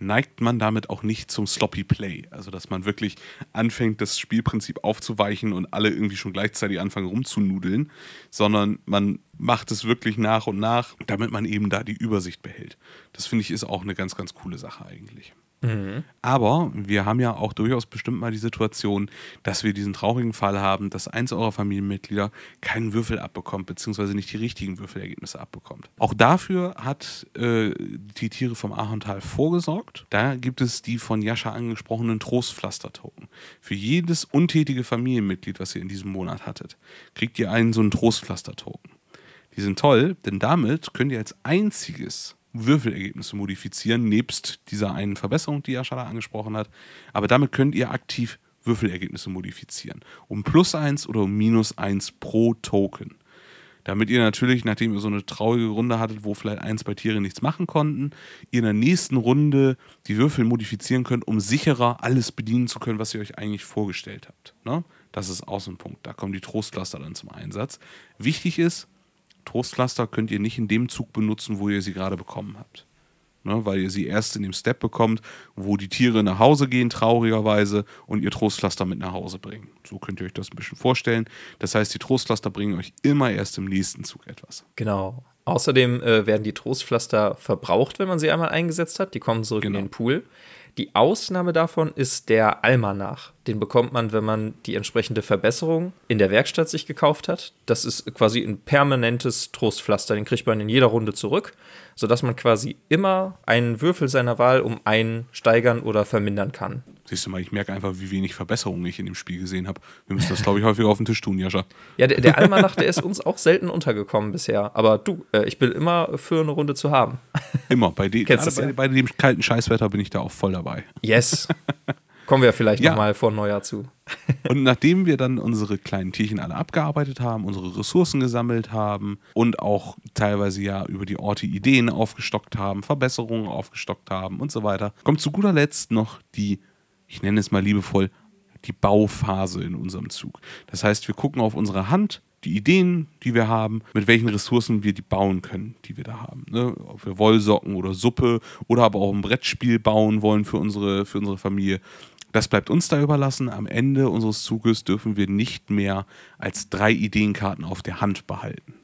[0.00, 2.24] neigt man damit auch nicht zum Sloppy Play.
[2.30, 3.16] Also, dass man wirklich
[3.52, 7.90] anfängt, das Spielprinzip aufzuweichen und alle irgendwie schon gleichzeitig anfangen rumzunudeln,
[8.30, 12.78] sondern man macht es wirklich nach und nach, damit man eben da die Übersicht behält.
[13.12, 15.34] Das finde ich ist auch eine ganz, ganz coole Sache eigentlich.
[15.62, 16.04] Mhm.
[16.22, 19.10] Aber wir haben ja auch durchaus bestimmt mal die Situation,
[19.42, 22.30] dass wir diesen traurigen Fall haben, dass eins eurer Familienmitglieder
[22.62, 25.90] keinen Würfel abbekommt, beziehungsweise nicht die richtigen Würfelergebnisse abbekommt.
[25.98, 30.06] Auch dafür hat äh, die Tiere vom Ahorntal vorgesorgt.
[30.08, 33.28] Da gibt es die von Jascha angesprochenen Trostpflaster-Token.
[33.60, 36.78] Für jedes untätige Familienmitglied, was ihr in diesem Monat hattet,
[37.14, 38.92] kriegt ihr einen so einen Trostpflaster-Token.
[39.56, 45.62] Die sind toll, denn damit könnt ihr als einziges Würfelergebnisse modifizieren, nebst dieser einen Verbesserung,
[45.62, 46.68] die Aschala angesprochen hat.
[47.12, 50.00] Aber damit könnt ihr aktiv Würfelergebnisse modifizieren.
[50.28, 53.16] Um plus eins oder um minus eins pro Token.
[53.84, 57.22] Damit ihr natürlich, nachdem ihr so eine traurige Runde hattet, wo vielleicht eins bei Tieren
[57.22, 58.10] nichts machen konnten,
[58.50, 59.76] ihr in der nächsten Runde
[60.06, 64.28] die Würfel modifizieren könnt, um sicherer alles bedienen zu können, was ihr euch eigentlich vorgestellt
[64.28, 64.54] habt.
[64.64, 64.84] Ne?
[65.12, 66.06] Das ist auch so ein Punkt.
[66.06, 67.80] Da kommen die Trostcluster dann zum Einsatz.
[68.18, 68.86] Wichtig ist,
[69.50, 72.86] Trostpflaster könnt ihr nicht in dem Zug benutzen, wo ihr sie gerade bekommen habt.
[73.42, 75.22] Ne, weil ihr sie erst in dem Step bekommt,
[75.56, 79.68] wo die Tiere nach Hause gehen, traurigerweise, und ihr Trostpflaster mit nach Hause bringen.
[79.82, 81.24] So könnt ihr euch das ein bisschen vorstellen.
[81.58, 84.66] Das heißt, die Trostpflaster bringen euch immer erst im nächsten Zug etwas.
[84.76, 85.24] Genau.
[85.46, 89.14] Außerdem äh, werden die Trostpflaster verbraucht, wenn man sie einmal eingesetzt hat.
[89.14, 89.78] Die kommen zurück genau.
[89.78, 90.22] in den Pool.
[90.76, 93.32] Die Ausnahme davon ist der Almanach.
[93.50, 97.52] Den bekommt man, wenn man die entsprechende Verbesserung in der Werkstatt sich gekauft hat.
[97.66, 100.14] Das ist quasi ein permanentes Trostpflaster.
[100.14, 101.52] Den kriegt man in jeder Runde zurück,
[101.96, 106.84] sodass man quasi immer einen Würfel seiner Wahl um einen steigern oder vermindern kann.
[107.06, 109.80] Siehst du mal, ich merke einfach, wie wenig Verbesserungen ich in dem Spiel gesehen habe.
[110.06, 111.64] Wir müssen das, glaube ich, häufiger auf den Tisch tun, Jascha.
[111.96, 114.76] Ja, der, der Almanach, der ist uns auch selten untergekommen bisher.
[114.76, 117.18] Aber du, äh, ich bin immer für eine Runde zu haben.
[117.68, 117.90] Immer.
[117.90, 118.72] Bei, de Kennst bei, ja?
[118.72, 120.84] bei dem kalten Scheißwetter bin ich da auch voll dabei.
[121.02, 121.48] Yes.
[122.30, 122.92] Kommen wir vielleicht ja.
[122.92, 123.84] nochmal vor Neujahr zu.
[124.48, 129.58] und nachdem wir dann unsere kleinen Tierchen alle abgearbeitet haben, unsere Ressourcen gesammelt haben und
[129.58, 134.94] auch teilweise ja über die Orte Ideen aufgestockt haben, Verbesserungen aufgestockt haben und so weiter,
[135.04, 136.60] kommt zu guter Letzt noch die
[137.10, 138.10] ich nenne es mal liebevoll,
[138.64, 140.40] die Bauphase in unserem Zug.
[140.68, 144.82] Das heißt, wir gucken auf unsere Hand, die Ideen, die wir haben, mit welchen Ressourcen
[144.82, 146.46] wir die bauen können, die wir da haben.
[146.48, 146.74] Ne?
[146.86, 151.18] Ob wir Wollsocken oder Suppe oder aber auch ein Brettspiel bauen wollen für unsere, für
[151.18, 151.80] unsere Familie.
[152.32, 153.48] Das bleibt uns da überlassen.
[153.48, 156.06] Am Ende unseres Zuges dürfen wir nicht mehr
[156.38, 158.79] als drei Ideenkarten auf der Hand behalten.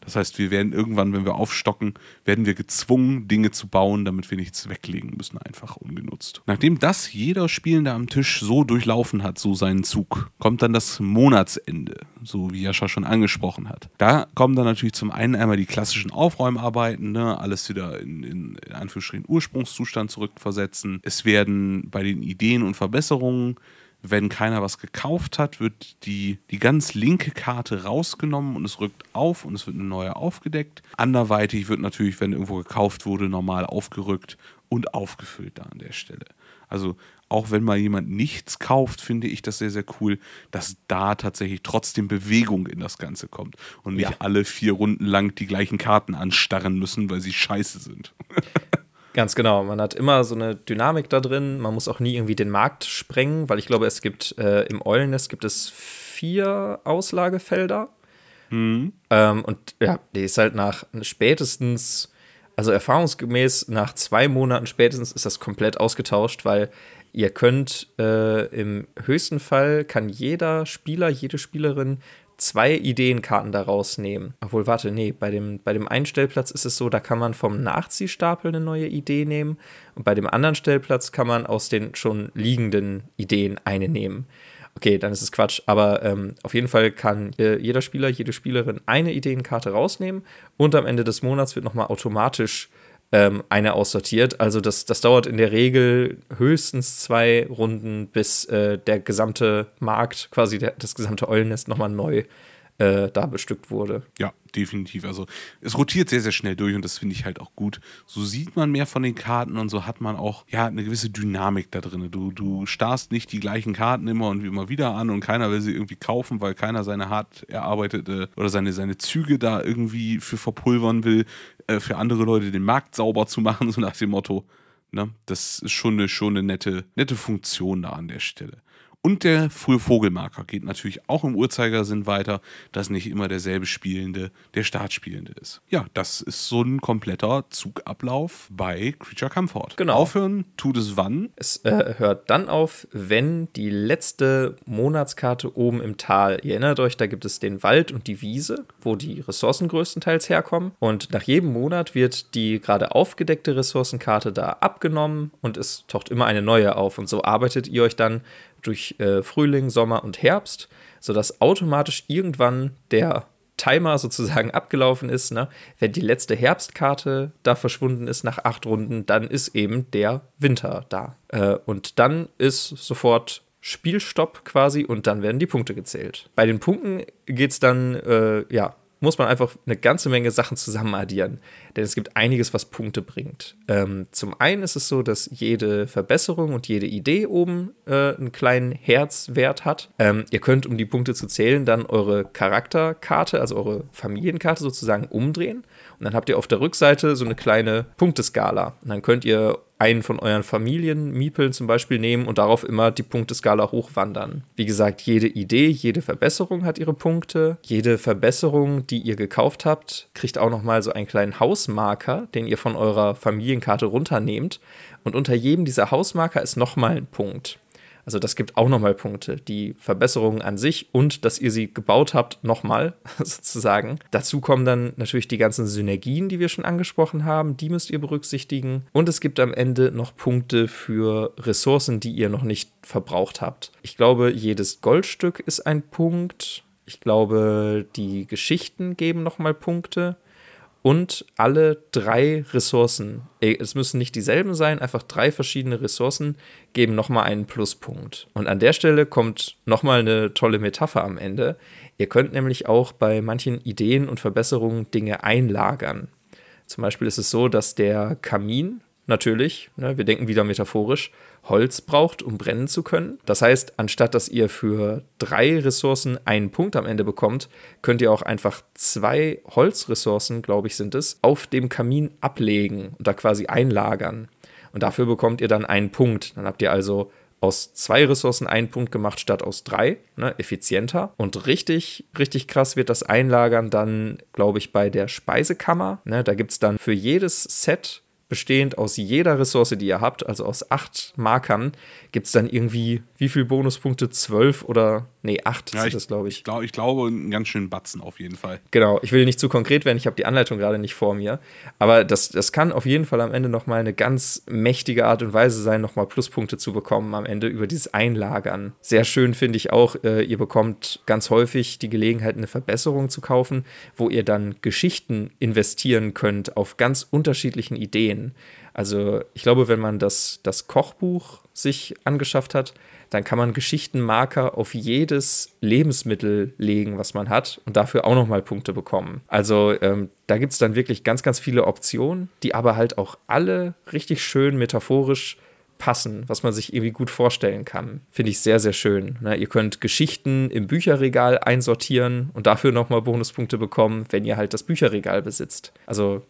[0.00, 1.94] Das heißt, wir werden irgendwann, wenn wir aufstocken,
[2.24, 6.42] werden wir gezwungen, Dinge zu bauen, damit wir nichts weglegen müssen, einfach ungenutzt.
[6.46, 11.00] Nachdem das jeder Spielende am Tisch so durchlaufen hat, so seinen Zug, kommt dann das
[11.00, 13.90] Monatsende, so wie Jascha schon angesprochen hat.
[13.98, 17.38] Da kommen dann natürlich zum einen einmal die klassischen Aufräumarbeiten, ne?
[17.38, 21.00] alles wieder in, in, in Anführungsstrichen Ursprungszustand zurückversetzen.
[21.02, 23.56] Es werden bei den Ideen und Verbesserungen
[24.02, 29.04] wenn keiner was gekauft hat, wird die, die ganz linke Karte rausgenommen und es rückt
[29.12, 30.82] auf und es wird eine neue aufgedeckt.
[30.96, 34.38] Anderweitig wird natürlich, wenn irgendwo gekauft wurde, normal aufgerückt
[34.68, 36.26] und aufgefüllt da an der Stelle.
[36.68, 36.96] Also
[37.28, 40.18] auch wenn mal jemand nichts kauft, finde ich das sehr, sehr cool,
[40.50, 44.16] dass da tatsächlich trotzdem Bewegung in das Ganze kommt und nicht ja.
[44.18, 48.12] alle vier Runden lang die gleichen Karten anstarren müssen, weil sie scheiße sind.
[49.12, 49.64] Ganz genau.
[49.64, 51.58] Man hat immer so eine Dynamik da drin.
[51.58, 54.84] Man muss auch nie irgendwie den Markt sprengen, weil ich glaube, es gibt äh, im
[54.86, 57.88] Eulennest gibt es vier Auslagefelder.
[58.50, 58.92] Mhm.
[59.10, 62.12] Ähm, und ja, die ist halt nach spätestens,
[62.56, 66.70] also erfahrungsgemäß nach zwei Monaten spätestens ist das komplett ausgetauscht, weil
[67.12, 71.98] ihr könnt äh, im höchsten Fall kann jeder Spieler, jede Spielerin
[72.40, 74.34] zwei Ideenkarten daraus nehmen.
[74.40, 77.34] Obwohl, warte, nee, bei dem, bei dem einen Stellplatz ist es so, da kann man
[77.34, 79.58] vom Nachziehstapel eine neue Idee nehmen
[79.94, 84.26] und bei dem anderen Stellplatz kann man aus den schon liegenden Ideen eine nehmen.
[84.76, 88.32] Okay, dann ist es Quatsch, aber ähm, auf jeden Fall kann äh, jeder Spieler, jede
[88.32, 90.22] Spielerin eine Ideenkarte rausnehmen
[90.56, 92.70] und am Ende des Monats wird nochmal automatisch
[93.12, 94.40] ähm, eine aussortiert.
[94.40, 100.28] Also das, das dauert in der Regel höchstens zwei Runden, bis äh, der gesamte Markt,
[100.30, 102.24] quasi der, das gesamte Eulennest nochmal neu
[102.80, 104.02] äh, da bestückt wurde.
[104.18, 105.04] Ja, definitiv.
[105.04, 105.26] Also
[105.60, 107.80] es rotiert sehr, sehr schnell durch und das finde ich halt auch gut.
[108.06, 111.10] So sieht man mehr von den Karten und so hat man auch ja eine gewisse
[111.10, 112.10] Dynamik da drin.
[112.10, 115.60] Du, du starrst nicht die gleichen Karten immer und immer wieder an und keiner will
[115.60, 120.38] sie irgendwie kaufen, weil keiner seine hart erarbeitete oder seine, seine Züge da irgendwie für
[120.38, 121.26] verpulvern will,
[121.66, 124.46] äh, für andere Leute den Markt sauber zu machen, so nach dem Motto.
[124.90, 125.10] Ne?
[125.26, 128.62] Das ist schon eine, schon eine nette, nette Funktion da an der Stelle.
[129.02, 134.30] Und der frühe Vogelmarker geht natürlich auch im Uhrzeigersinn weiter, dass nicht immer derselbe Spielende
[134.54, 135.62] der Startspielende ist.
[135.68, 139.68] Ja, das ist so ein kompletter Zugablauf bei Creature Comfort.
[139.76, 139.94] Genau.
[139.94, 141.30] Aufhören tut es wann?
[141.36, 146.98] Es äh, hört dann auf, wenn die letzte Monatskarte oben im Tal, ihr erinnert euch,
[146.98, 150.72] da gibt es den Wald und die Wiese, wo die Ressourcen größtenteils herkommen.
[150.78, 156.26] Und nach jedem Monat wird die gerade aufgedeckte Ressourcenkarte da abgenommen und es taucht immer
[156.26, 156.98] eine neue auf.
[156.98, 158.20] Und so arbeitet ihr euch dann
[158.62, 160.68] durch äh, Frühling, Sommer und Herbst,
[161.00, 165.32] sodass automatisch irgendwann der Timer sozusagen abgelaufen ist.
[165.32, 165.48] Ne?
[165.78, 170.86] Wenn die letzte Herbstkarte da verschwunden ist nach acht Runden, dann ist eben der Winter
[170.88, 171.16] da.
[171.28, 176.30] Äh, und dann ist sofort Spielstopp quasi und dann werden die Punkte gezählt.
[176.34, 180.56] Bei den Punkten geht es dann, äh, ja, muss man einfach eine ganze Menge Sachen
[180.56, 181.40] zusammen addieren.
[181.74, 183.56] Denn es gibt einiges, was Punkte bringt.
[183.66, 188.30] Ähm, zum einen ist es so, dass jede Verbesserung und jede Idee oben äh, einen
[188.30, 189.90] kleinen Herzwert hat.
[189.98, 195.06] Ähm, ihr könnt, um die Punkte zu zählen, dann eure Charakterkarte, also eure Familienkarte sozusagen
[195.06, 195.64] umdrehen.
[195.98, 198.74] Und dann habt ihr auf der Rückseite so eine kleine Punkteskala.
[198.82, 203.02] Und dann könnt ihr einen von euren Familienmiepeln zum Beispiel nehmen und darauf immer die
[203.02, 204.44] Punkteskala hochwandern.
[204.54, 207.56] Wie gesagt, jede Idee, jede Verbesserung hat ihre Punkte.
[207.64, 212.58] Jede Verbesserung, die ihr gekauft habt, kriegt auch nochmal so einen kleinen Hausmarker, den ihr
[212.58, 214.60] von eurer Familienkarte runternehmt.
[215.02, 217.58] Und unter jedem dieser Hausmarker ist nochmal ein Punkt.
[218.10, 219.36] Also das gibt auch nochmal Punkte.
[219.36, 224.00] Die Verbesserungen an sich und dass ihr sie gebaut habt, nochmal sozusagen.
[224.10, 227.56] Dazu kommen dann natürlich die ganzen Synergien, die wir schon angesprochen haben.
[227.56, 228.84] Die müsst ihr berücksichtigen.
[228.90, 233.70] Und es gibt am Ende noch Punkte für Ressourcen, die ihr noch nicht verbraucht habt.
[233.82, 236.64] Ich glaube, jedes Goldstück ist ein Punkt.
[236.86, 240.16] Ich glaube, die Geschichten geben nochmal Punkte
[240.82, 246.36] und alle drei Ressourcen, es müssen nicht dieselben sein, einfach drei verschiedene Ressourcen
[246.72, 248.28] geben nochmal einen Pluspunkt.
[248.32, 251.56] Und an der Stelle kommt nochmal eine tolle Metapher am Ende.
[251.98, 256.08] Ihr könnt nämlich auch bei manchen Ideen und Verbesserungen Dinge einlagern.
[256.66, 261.10] Zum Beispiel ist es so, dass der Kamin natürlich, ne, wir denken wieder metaphorisch,
[261.44, 263.18] Holz braucht, um brennen zu können.
[263.24, 267.48] Das heißt, anstatt dass ihr für drei Ressourcen einen Punkt am Ende bekommt,
[267.82, 273.06] könnt ihr auch einfach zwei Holzressourcen, glaube ich, sind es, auf dem Kamin ablegen und
[273.06, 274.28] da quasi einlagern.
[274.72, 276.36] Und dafür bekommt ihr dann einen Punkt.
[276.36, 281.14] Dann habt ihr also aus zwei Ressourcen einen Punkt gemacht statt aus drei, ne, effizienter.
[281.16, 286.02] Und richtig, richtig krass wird das Einlagern dann, glaube ich, bei der Speisekammer.
[286.04, 290.24] Ne, da gibt es dann für jedes Set bestehend aus jeder Ressource, die ihr habt,
[290.24, 291.72] also aus acht Markern,
[292.12, 294.08] gibt es dann irgendwie, wie viele Bonuspunkte?
[294.08, 296.38] Zwölf oder, nee, acht ja, ist das, glaube ich.
[296.38, 298.60] Ich, glaub, ich glaube, einen ganz schönen Batzen auf jeden Fall.
[298.70, 301.40] Genau, ich will nicht zu konkret werden, ich habe die Anleitung gerade nicht vor mir,
[301.80, 305.32] aber das, das kann auf jeden Fall am Ende nochmal eine ganz mächtige Art und
[305.32, 308.74] Weise sein, nochmal Pluspunkte zu bekommen am Ende über dieses Einlagern.
[308.80, 313.20] Sehr schön finde ich auch, äh, ihr bekommt ganz häufig die Gelegenheit, eine Verbesserung zu
[313.20, 313.64] kaufen,
[313.96, 318.34] wo ihr dann Geschichten investieren könnt auf ganz unterschiedlichen Ideen kennen.
[318.72, 322.74] Also ich glaube, wenn man das, das Kochbuch sich angeschafft hat,
[323.10, 328.40] dann kann man Geschichtenmarker auf jedes Lebensmittel legen, was man hat und dafür auch nochmal
[328.40, 329.22] Punkte bekommen.
[329.26, 333.18] Also ähm, da gibt es dann wirklich ganz, ganz viele Optionen, die aber halt auch
[333.26, 335.38] alle richtig schön metaphorisch
[335.80, 338.02] passen, was man sich irgendwie gut vorstellen kann.
[338.10, 339.16] Finde ich sehr, sehr schön.
[339.22, 344.54] Na, ihr könnt Geschichten im Bücherregal einsortieren und dafür nochmal Bonuspunkte bekommen, wenn ihr halt
[344.54, 345.72] das Bücherregal besitzt.
[345.86, 346.22] Also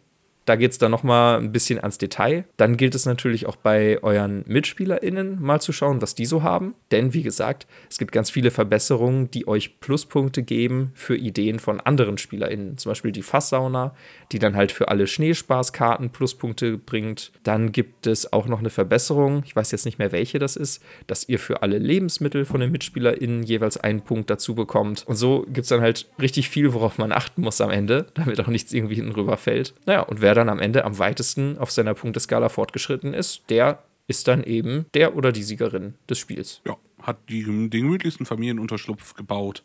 [0.51, 2.45] Da geht es dann nochmal ein bisschen ans Detail.
[2.57, 6.75] Dann gilt es natürlich auch bei euren MitspielerInnen mal zu schauen, was die so haben.
[6.91, 11.79] Denn wie gesagt, es gibt ganz viele Verbesserungen, die euch Pluspunkte geben für Ideen von
[11.79, 12.79] anderen SpielerInnen.
[12.79, 13.95] Zum Beispiel die Fasssauna,
[14.33, 17.31] die dann halt für alle Schneespaßkarten Pluspunkte bringt.
[17.45, 20.83] Dann gibt es auch noch eine Verbesserung, ich weiß jetzt nicht mehr welche das ist,
[21.07, 25.05] dass ihr für alle Lebensmittel von den MitspielerInnen jeweils einen Punkt dazu bekommt.
[25.07, 28.41] Und so gibt es dann halt richtig viel, worauf man achten muss am Ende, damit
[28.41, 29.75] auch nichts irgendwie hinten rüberfällt.
[29.87, 34.27] Naja, und wer dann am Ende am weitesten auf seiner Punkteskala fortgeschritten ist, der ist
[34.27, 36.63] dann eben der oder die Siegerin des Spiels.
[36.67, 39.63] Ja, hat die, den gemütlichsten Familienunterschlupf gebaut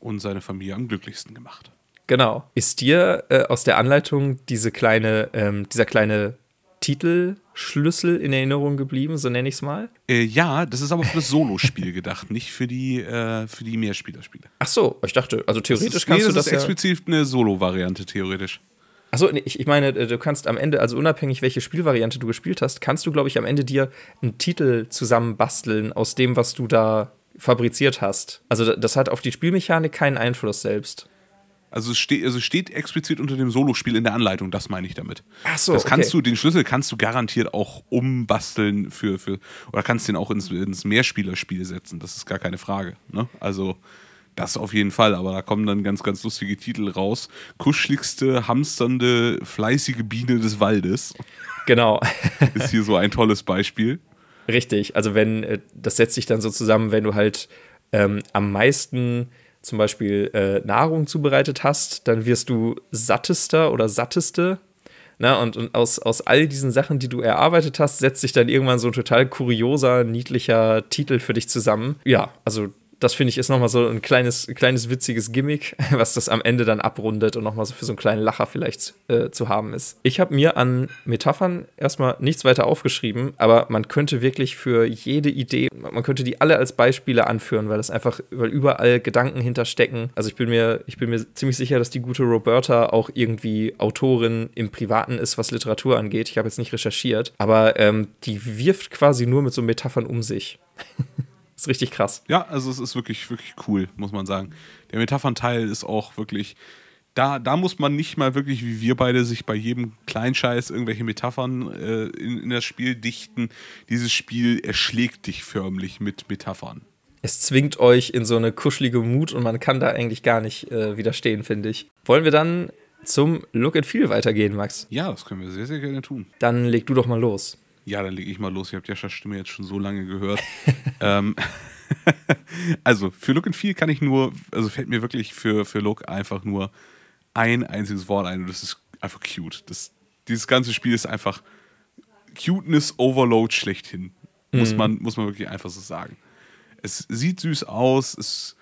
[0.00, 1.70] und seine Familie am glücklichsten gemacht.
[2.06, 2.48] Genau.
[2.54, 6.36] Ist dir äh, aus der Anleitung diese kleine, ähm, dieser kleine
[6.80, 9.88] Titelschlüssel in Erinnerung geblieben, so nenne ich es mal?
[10.06, 13.78] Äh, ja, das ist aber für das Solospiel gedacht, nicht für die, äh, für die
[13.78, 14.44] Mehrspielerspiele.
[14.58, 16.44] Ach so, ich dachte, also theoretisch ist, kannst nee, du das.
[16.44, 18.60] Das ist explizit eine Solo-Variante, theoretisch.
[19.14, 22.62] Achso, ich, ich meine, äh, du kannst am Ende, also unabhängig welche Spielvariante du gespielt
[22.62, 23.90] hast, kannst du, glaube ich, am Ende dir
[24.20, 28.42] einen Titel zusammenbasteln aus dem, was du da fabriziert hast.
[28.48, 31.08] Also das hat auf die Spielmechanik keinen Einfluss selbst.
[31.70, 34.94] Also es steht, also steht explizit unter dem Solospiel in der Anleitung, das meine ich
[34.94, 35.22] damit.
[35.44, 36.18] Ach so, das kannst okay.
[36.18, 39.38] du, den Schlüssel kannst du garantiert auch umbasteln für, für
[39.72, 42.96] oder kannst den auch ins, ins Mehrspielerspiel setzen, das ist gar keine Frage.
[43.10, 43.28] Ne?
[43.40, 43.76] Also
[44.36, 47.28] das auf jeden Fall, aber da kommen dann ganz, ganz lustige Titel raus.
[47.58, 51.14] Kuscheligste, hamsternde, fleißige Biene des Waldes.
[51.66, 52.00] Genau.
[52.54, 54.00] ist hier so ein tolles Beispiel.
[54.48, 57.48] Richtig, also wenn, äh, das setzt sich dann so zusammen, wenn du halt
[57.92, 59.28] ähm, am meisten
[59.62, 64.58] zum Beispiel äh, Nahrung zubereitet hast, dann wirst du sattester oder satteste.
[65.18, 68.48] Na, und, und aus, aus all diesen Sachen, die du erarbeitet hast, setzt sich dann
[68.48, 71.96] irgendwann so ein total kurioser, niedlicher Titel für dich zusammen.
[72.04, 72.70] Ja, also
[73.04, 76.64] das finde ich ist nochmal so ein kleines, kleines witziges Gimmick, was das am Ende
[76.64, 79.98] dann abrundet und nochmal so für so einen kleinen Lacher vielleicht äh, zu haben ist.
[80.02, 85.28] Ich habe mir an Metaphern erstmal nichts weiter aufgeschrieben, aber man könnte wirklich für jede
[85.28, 90.10] Idee, man könnte die alle als Beispiele anführen, weil das einfach, weil überall Gedanken hinterstecken.
[90.14, 93.74] Also ich bin mir, ich bin mir ziemlich sicher, dass die gute Roberta auch irgendwie
[93.78, 96.30] Autorin im Privaten ist, was Literatur angeht.
[96.30, 100.22] Ich habe jetzt nicht recherchiert, aber ähm, die wirft quasi nur mit so Metaphern um
[100.22, 100.58] sich.
[101.64, 102.22] ist richtig krass.
[102.28, 104.50] Ja, also es ist wirklich, wirklich cool, muss man sagen.
[104.92, 106.56] Der Metaphernteil ist auch wirklich.
[107.14, 111.04] Da, da muss man nicht mal wirklich, wie wir beide, sich bei jedem Kleinscheiß irgendwelche
[111.04, 113.50] Metaphern äh, in, in das Spiel dichten.
[113.88, 116.82] Dieses Spiel erschlägt dich förmlich mit Metaphern.
[117.22, 120.70] Es zwingt euch in so eine kuschelige Mut und man kann da eigentlich gar nicht
[120.72, 121.88] äh, widerstehen, finde ich.
[122.04, 122.70] Wollen wir dann
[123.04, 124.88] zum Look and Feel weitergehen, Max?
[124.90, 126.26] Ja, das können wir sehr, sehr gerne tun.
[126.40, 127.58] Dann leg du doch mal los.
[127.84, 128.72] Ja, dann lege ich mal los.
[128.72, 130.42] Ihr habt Jaschas Stimme jetzt schon so lange gehört.
[131.00, 131.36] ähm,
[132.84, 136.08] also, für Look and Feel kann ich nur, also fällt mir wirklich für, für Look
[136.08, 136.70] einfach nur
[137.34, 139.64] ein einziges Wort ein und das ist einfach cute.
[139.66, 139.92] Das,
[140.28, 141.42] dieses ganze Spiel ist einfach
[142.34, 144.12] Cuteness Overload schlechthin.
[144.52, 144.60] Mhm.
[144.60, 146.16] Muss, man, muss man wirklich einfach so sagen.
[146.82, 148.56] Es sieht süß aus, es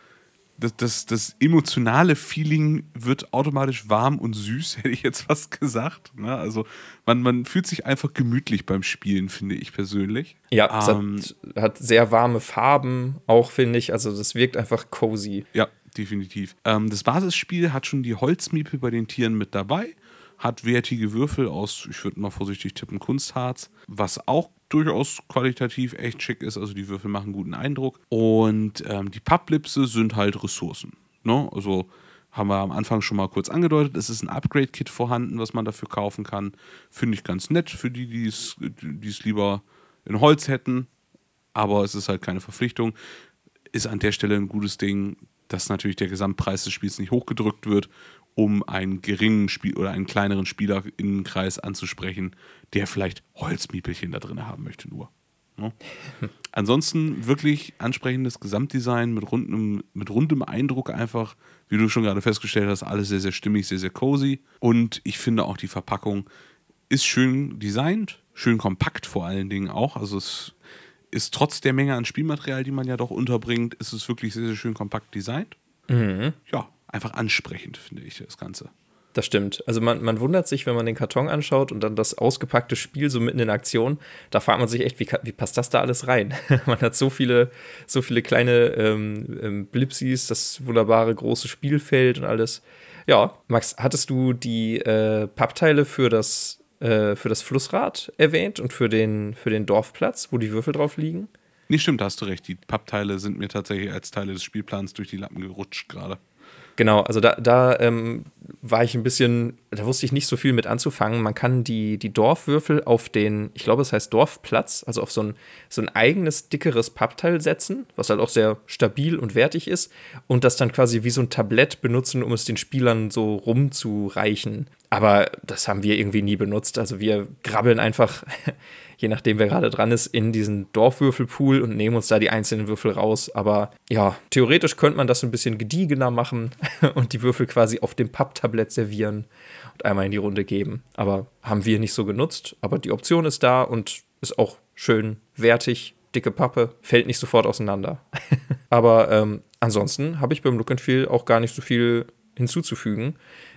[0.62, 6.12] das, das, das, emotionale Feeling wird automatisch warm und süß, hätte ich jetzt fast gesagt.
[6.16, 6.34] Ne?
[6.34, 6.66] Also
[7.06, 10.36] man, man fühlt sich einfach gemütlich beim Spielen, finde ich persönlich.
[10.50, 11.20] Ja, es ähm,
[11.54, 13.92] hat, hat, sehr warme Farben auch, finde ich.
[13.92, 15.44] Also das wirkt einfach cozy.
[15.52, 16.54] Ja, definitiv.
[16.64, 19.94] Ähm, das Basisspiel hat schon die Holzmiepel bei den Tieren mit dabei
[20.42, 26.22] hat wertige Würfel aus, ich würde mal vorsichtig tippen, Kunstharz, was auch durchaus qualitativ echt
[26.22, 26.56] schick ist.
[26.56, 28.00] Also die Würfel machen guten Eindruck.
[28.08, 30.92] Und ähm, die Papplipse sind halt Ressourcen.
[31.24, 31.48] Ne?
[31.52, 31.88] Also
[32.30, 33.96] haben wir am Anfang schon mal kurz angedeutet.
[33.96, 36.52] Es ist ein Upgrade-Kit vorhanden, was man dafür kaufen kann.
[36.90, 39.62] Finde ich ganz nett für die, die es lieber
[40.06, 40.86] in Holz hätten.
[41.52, 42.94] Aber es ist halt keine Verpflichtung.
[43.72, 45.16] Ist an der Stelle ein gutes Ding,
[45.48, 47.90] dass natürlich der Gesamtpreis des Spiels nicht hochgedrückt wird
[48.34, 52.34] um einen geringen Spiel oder einen kleineren Spielerinnenkreis anzusprechen,
[52.72, 55.10] der vielleicht Holzmiepelchen da drin haben möchte nur.
[55.56, 55.72] Ne?
[56.52, 61.36] Ansonsten wirklich ansprechendes Gesamtdesign mit rundem, mit rundem Eindruck einfach,
[61.68, 64.40] wie du schon gerade festgestellt hast, alles sehr, sehr stimmig, sehr, sehr cozy.
[64.60, 66.28] Und ich finde auch die Verpackung
[66.88, 69.96] ist schön designt, schön kompakt vor allen Dingen auch.
[69.96, 70.54] Also es
[71.10, 74.46] ist trotz der Menge an Spielmaterial, die man ja doch unterbringt, ist es wirklich sehr,
[74.46, 75.56] sehr schön kompakt designt.
[75.88, 76.32] Mhm.
[76.50, 78.70] Ja, einfach ansprechend, finde ich, das Ganze.
[79.12, 79.62] Das stimmt.
[79.66, 83.10] Also man, man wundert sich, wenn man den Karton anschaut und dann das ausgepackte Spiel
[83.10, 83.98] so mitten in Aktion,
[84.30, 86.34] da fragt man sich echt, wie, wie passt das da alles rein?
[86.66, 87.50] man hat so viele,
[87.86, 92.62] so viele kleine ähm, ähm, Blipsis, das wunderbare große Spielfeld und alles.
[93.06, 98.72] Ja, Max, hattest du die äh, Pappteile für das, äh, für das Flussrad erwähnt und
[98.72, 101.28] für den, für den Dorfplatz, wo die Würfel drauf liegen?
[101.68, 102.46] Nee, stimmt, hast du recht.
[102.48, 106.18] Die Pappteile sind mir tatsächlich als Teile des Spielplans durch die Lappen gerutscht gerade.
[106.76, 108.24] Genau, also da, da ähm,
[108.62, 111.20] war ich ein bisschen, da wusste ich nicht so viel mit anzufangen.
[111.20, 115.22] Man kann die, die Dorfwürfel auf den, ich glaube, es heißt Dorfplatz, also auf so
[115.22, 115.34] ein,
[115.68, 119.92] so ein eigenes, dickeres Pappteil setzen, was halt auch sehr stabil und wertig ist,
[120.28, 124.68] und das dann quasi wie so ein Tablett benutzen, um es den Spielern so rumzureichen.
[124.92, 126.78] Aber das haben wir irgendwie nie benutzt.
[126.78, 128.24] Also wir grabbeln einfach
[129.02, 132.68] je nachdem, wer gerade dran ist, in diesen Dorfwürfelpool und nehmen uns da die einzelnen
[132.68, 133.34] Würfel raus.
[133.34, 136.52] Aber ja, theoretisch könnte man das ein bisschen gediegener machen
[136.94, 139.26] und die Würfel quasi auf dem Papptablett servieren
[139.72, 140.84] und einmal in die Runde geben.
[140.94, 142.56] Aber haben wir nicht so genutzt.
[142.60, 145.94] Aber die Option ist da und ist auch schön wertig.
[146.14, 148.00] Dicke Pappe, fällt nicht sofort auseinander.
[148.70, 153.16] Aber ähm, ansonsten habe ich beim Look and Feel auch gar nicht so viel hinzuzufügen.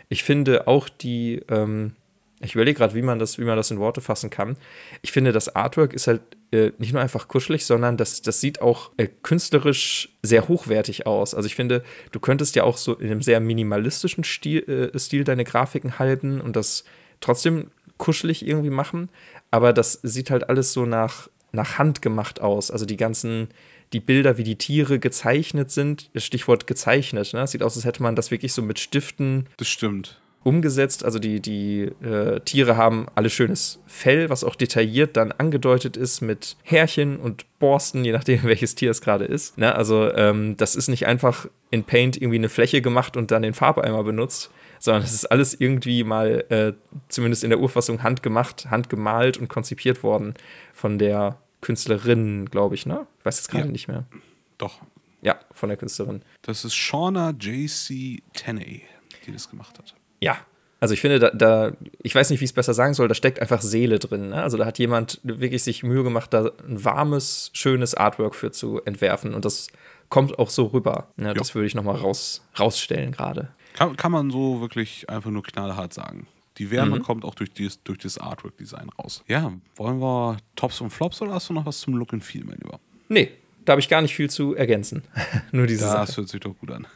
[0.09, 1.95] Ich finde auch die, ähm,
[2.41, 4.57] ich überlege gerade, wie man das, wie man das in Worte fassen kann.
[5.01, 8.61] Ich finde, das Artwork ist halt äh, nicht nur einfach kuschelig, sondern das, das sieht
[8.61, 11.33] auch äh, künstlerisch sehr hochwertig aus.
[11.33, 15.23] Also ich finde, du könntest ja auch so in einem sehr minimalistischen Stil, äh, Stil
[15.23, 16.83] deine Grafiken halten und das
[17.21, 19.09] trotzdem kuschelig irgendwie machen.
[19.51, 22.69] Aber das sieht halt alles so nach, nach Hand gemacht aus.
[22.69, 23.47] Also die ganzen,
[23.93, 27.47] die Bilder, wie die Tiere gezeichnet sind, Stichwort gezeichnet, ne?
[27.47, 29.47] Sieht aus, als hätte man das wirklich so mit Stiften.
[29.57, 31.03] Das stimmt umgesetzt.
[31.03, 36.21] Also die, die äh, Tiere haben alle schönes Fell, was auch detailliert dann angedeutet ist
[36.21, 39.57] mit Härchen und Borsten, je nachdem, welches Tier es gerade ist.
[39.57, 39.73] Ne?
[39.73, 43.55] Also ähm, das ist nicht einfach in Paint irgendwie eine Fläche gemacht und dann den
[43.55, 46.73] Farbeimer benutzt, sondern es ist alles irgendwie mal, äh,
[47.09, 50.35] zumindest in der Urfassung, handgemacht, handgemalt und konzipiert worden
[50.73, 53.07] von der Künstlerin, glaube ich, ne?
[53.19, 53.71] Ich weiß jetzt gerade ja.
[53.71, 54.05] nicht mehr.
[54.57, 54.79] Doch.
[55.21, 56.21] Ja, von der Künstlerin.
[56.43, 58.21] Das ist Shauna J.C.
[58.33, 58.83] Tenney,
[59.25, 59.95] die das gemacht hat
[60.25, 60.37] ja,
[60.79, 63.13] also ich finde, da, da ich weiß nicht, wie ich es besser sagen soll, da
[63.15, 64.29] steckt einfach Seele drin.
[64.29, 64.41] Ne?
[64.41, 68.81] Also da hat jemand wirklich sich Mühe gemacht, da ein warmes, schönes Artwork für zu
[68.83, 69.33] entwerfen.
[69.33, 69.67] Und das
[70.09, 71.07] kommt auch so rüber.
[71.15, 71.33] Ne?
[71.33, 73.49] Das würde ich nochmal raus, rausstellen gerade.
[73.73, 76.27] Kann, kann man so wirklich einfach nur knallhart sagen.
[76.57, 77.03] Die Wärme mhm.
[77.03, 79.23] kommt auch durch, dies, durch das Artwork-Design raus.
[79.27, 82.43] Ja, wollen wir Tops und Flops oder hast du noch was zum Look and Feel,
[82.45, 82.79] mein Lieber?
[83.09, 83.31] Nee,
[83.65, 85.03] da habe ich gar nicht viel zu ergänzen.
[85.51, 86.05] nur diese das Sache.
[86.05, 86.87] Das hört sich doch gut an.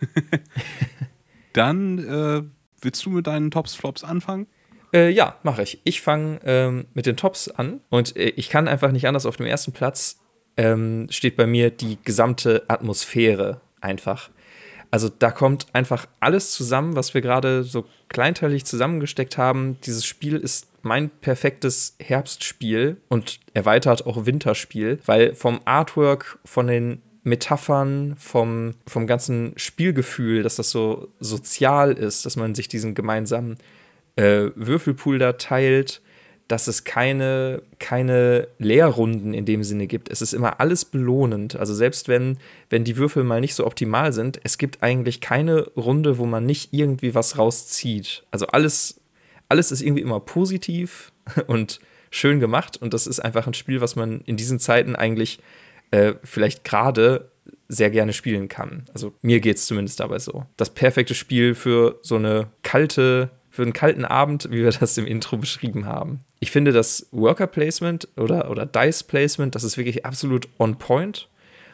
[1.54, 2.44] Dann äh,
[2.82, 4.48] Willst du mit deinen Tops, Flops anfangen?
[4.94, 5.80] Äh, ja, mache ich.
[5.84, 9.26] Ich fange ähm, mit den Tops an und äh, ich kann einfach nicht anders.
[9.26, 10.20] Auf dem ersten Platz
[10.58, 14.30] ähm, steht bei mir die gesamte Atmosphäre einfach.
[14.92, 19.78] Also da kommt einfach alles zusammen, was wir gerade so kleinteilig zusammengesteckt haben.
[19.86, 27.02] Dieses Spiel ist mein perfektes Herbstspiel und erweitert auch Winterspiel, weil vom Artwork, von den
[27.24, 33.58] Metaphern vom, vom ganzen Spielgefühl, dass das so sozial ist, dass man sich diesen gemeinsamen
[34.16, 36.02] äh, Würfelpool da teilt,
[36.50, 40.10] dass es keine, keine Leerrunden in dem Sinne gibt.
[40.10, 41.56] Es ist immer alles belohnend.
[41.56, 42.40] Also selbst wenn,
[42.72, 46.48] wenn die Würfel mal nicht so optimal sind, es gibt eigentlich keine Runde, wo man
[46.48, 48.24] nicht irgendwie was rauszieht.
[48.32, 49.00] Also alles,
[49.48, 51.12] alles ist irgendwie immer positiv
[51.48, 51.80] und
[52.10, 52.78] schön gemacht.
[52.78, 55.40] Und das ist einfach ein Spiel, was man in diesen Zeiten eigentlich
[55.92, 57.30] äh, vielleicht gerade
[57.68, 58.86] sehr gerne spielen kann.
[58.92, 60.48] Also mir geht es zumindest dabei so.
[60.58, 65.06] Das perfekte Spiel für so eine kalte, für einen kalten Abend, wie wir das im
[65.06, 66.20] Intro beschrieben haben.
[66.40, 71.28] Ich finde das Worker Placement oder, oder Dice Placement, das ist wirklich absolut on point.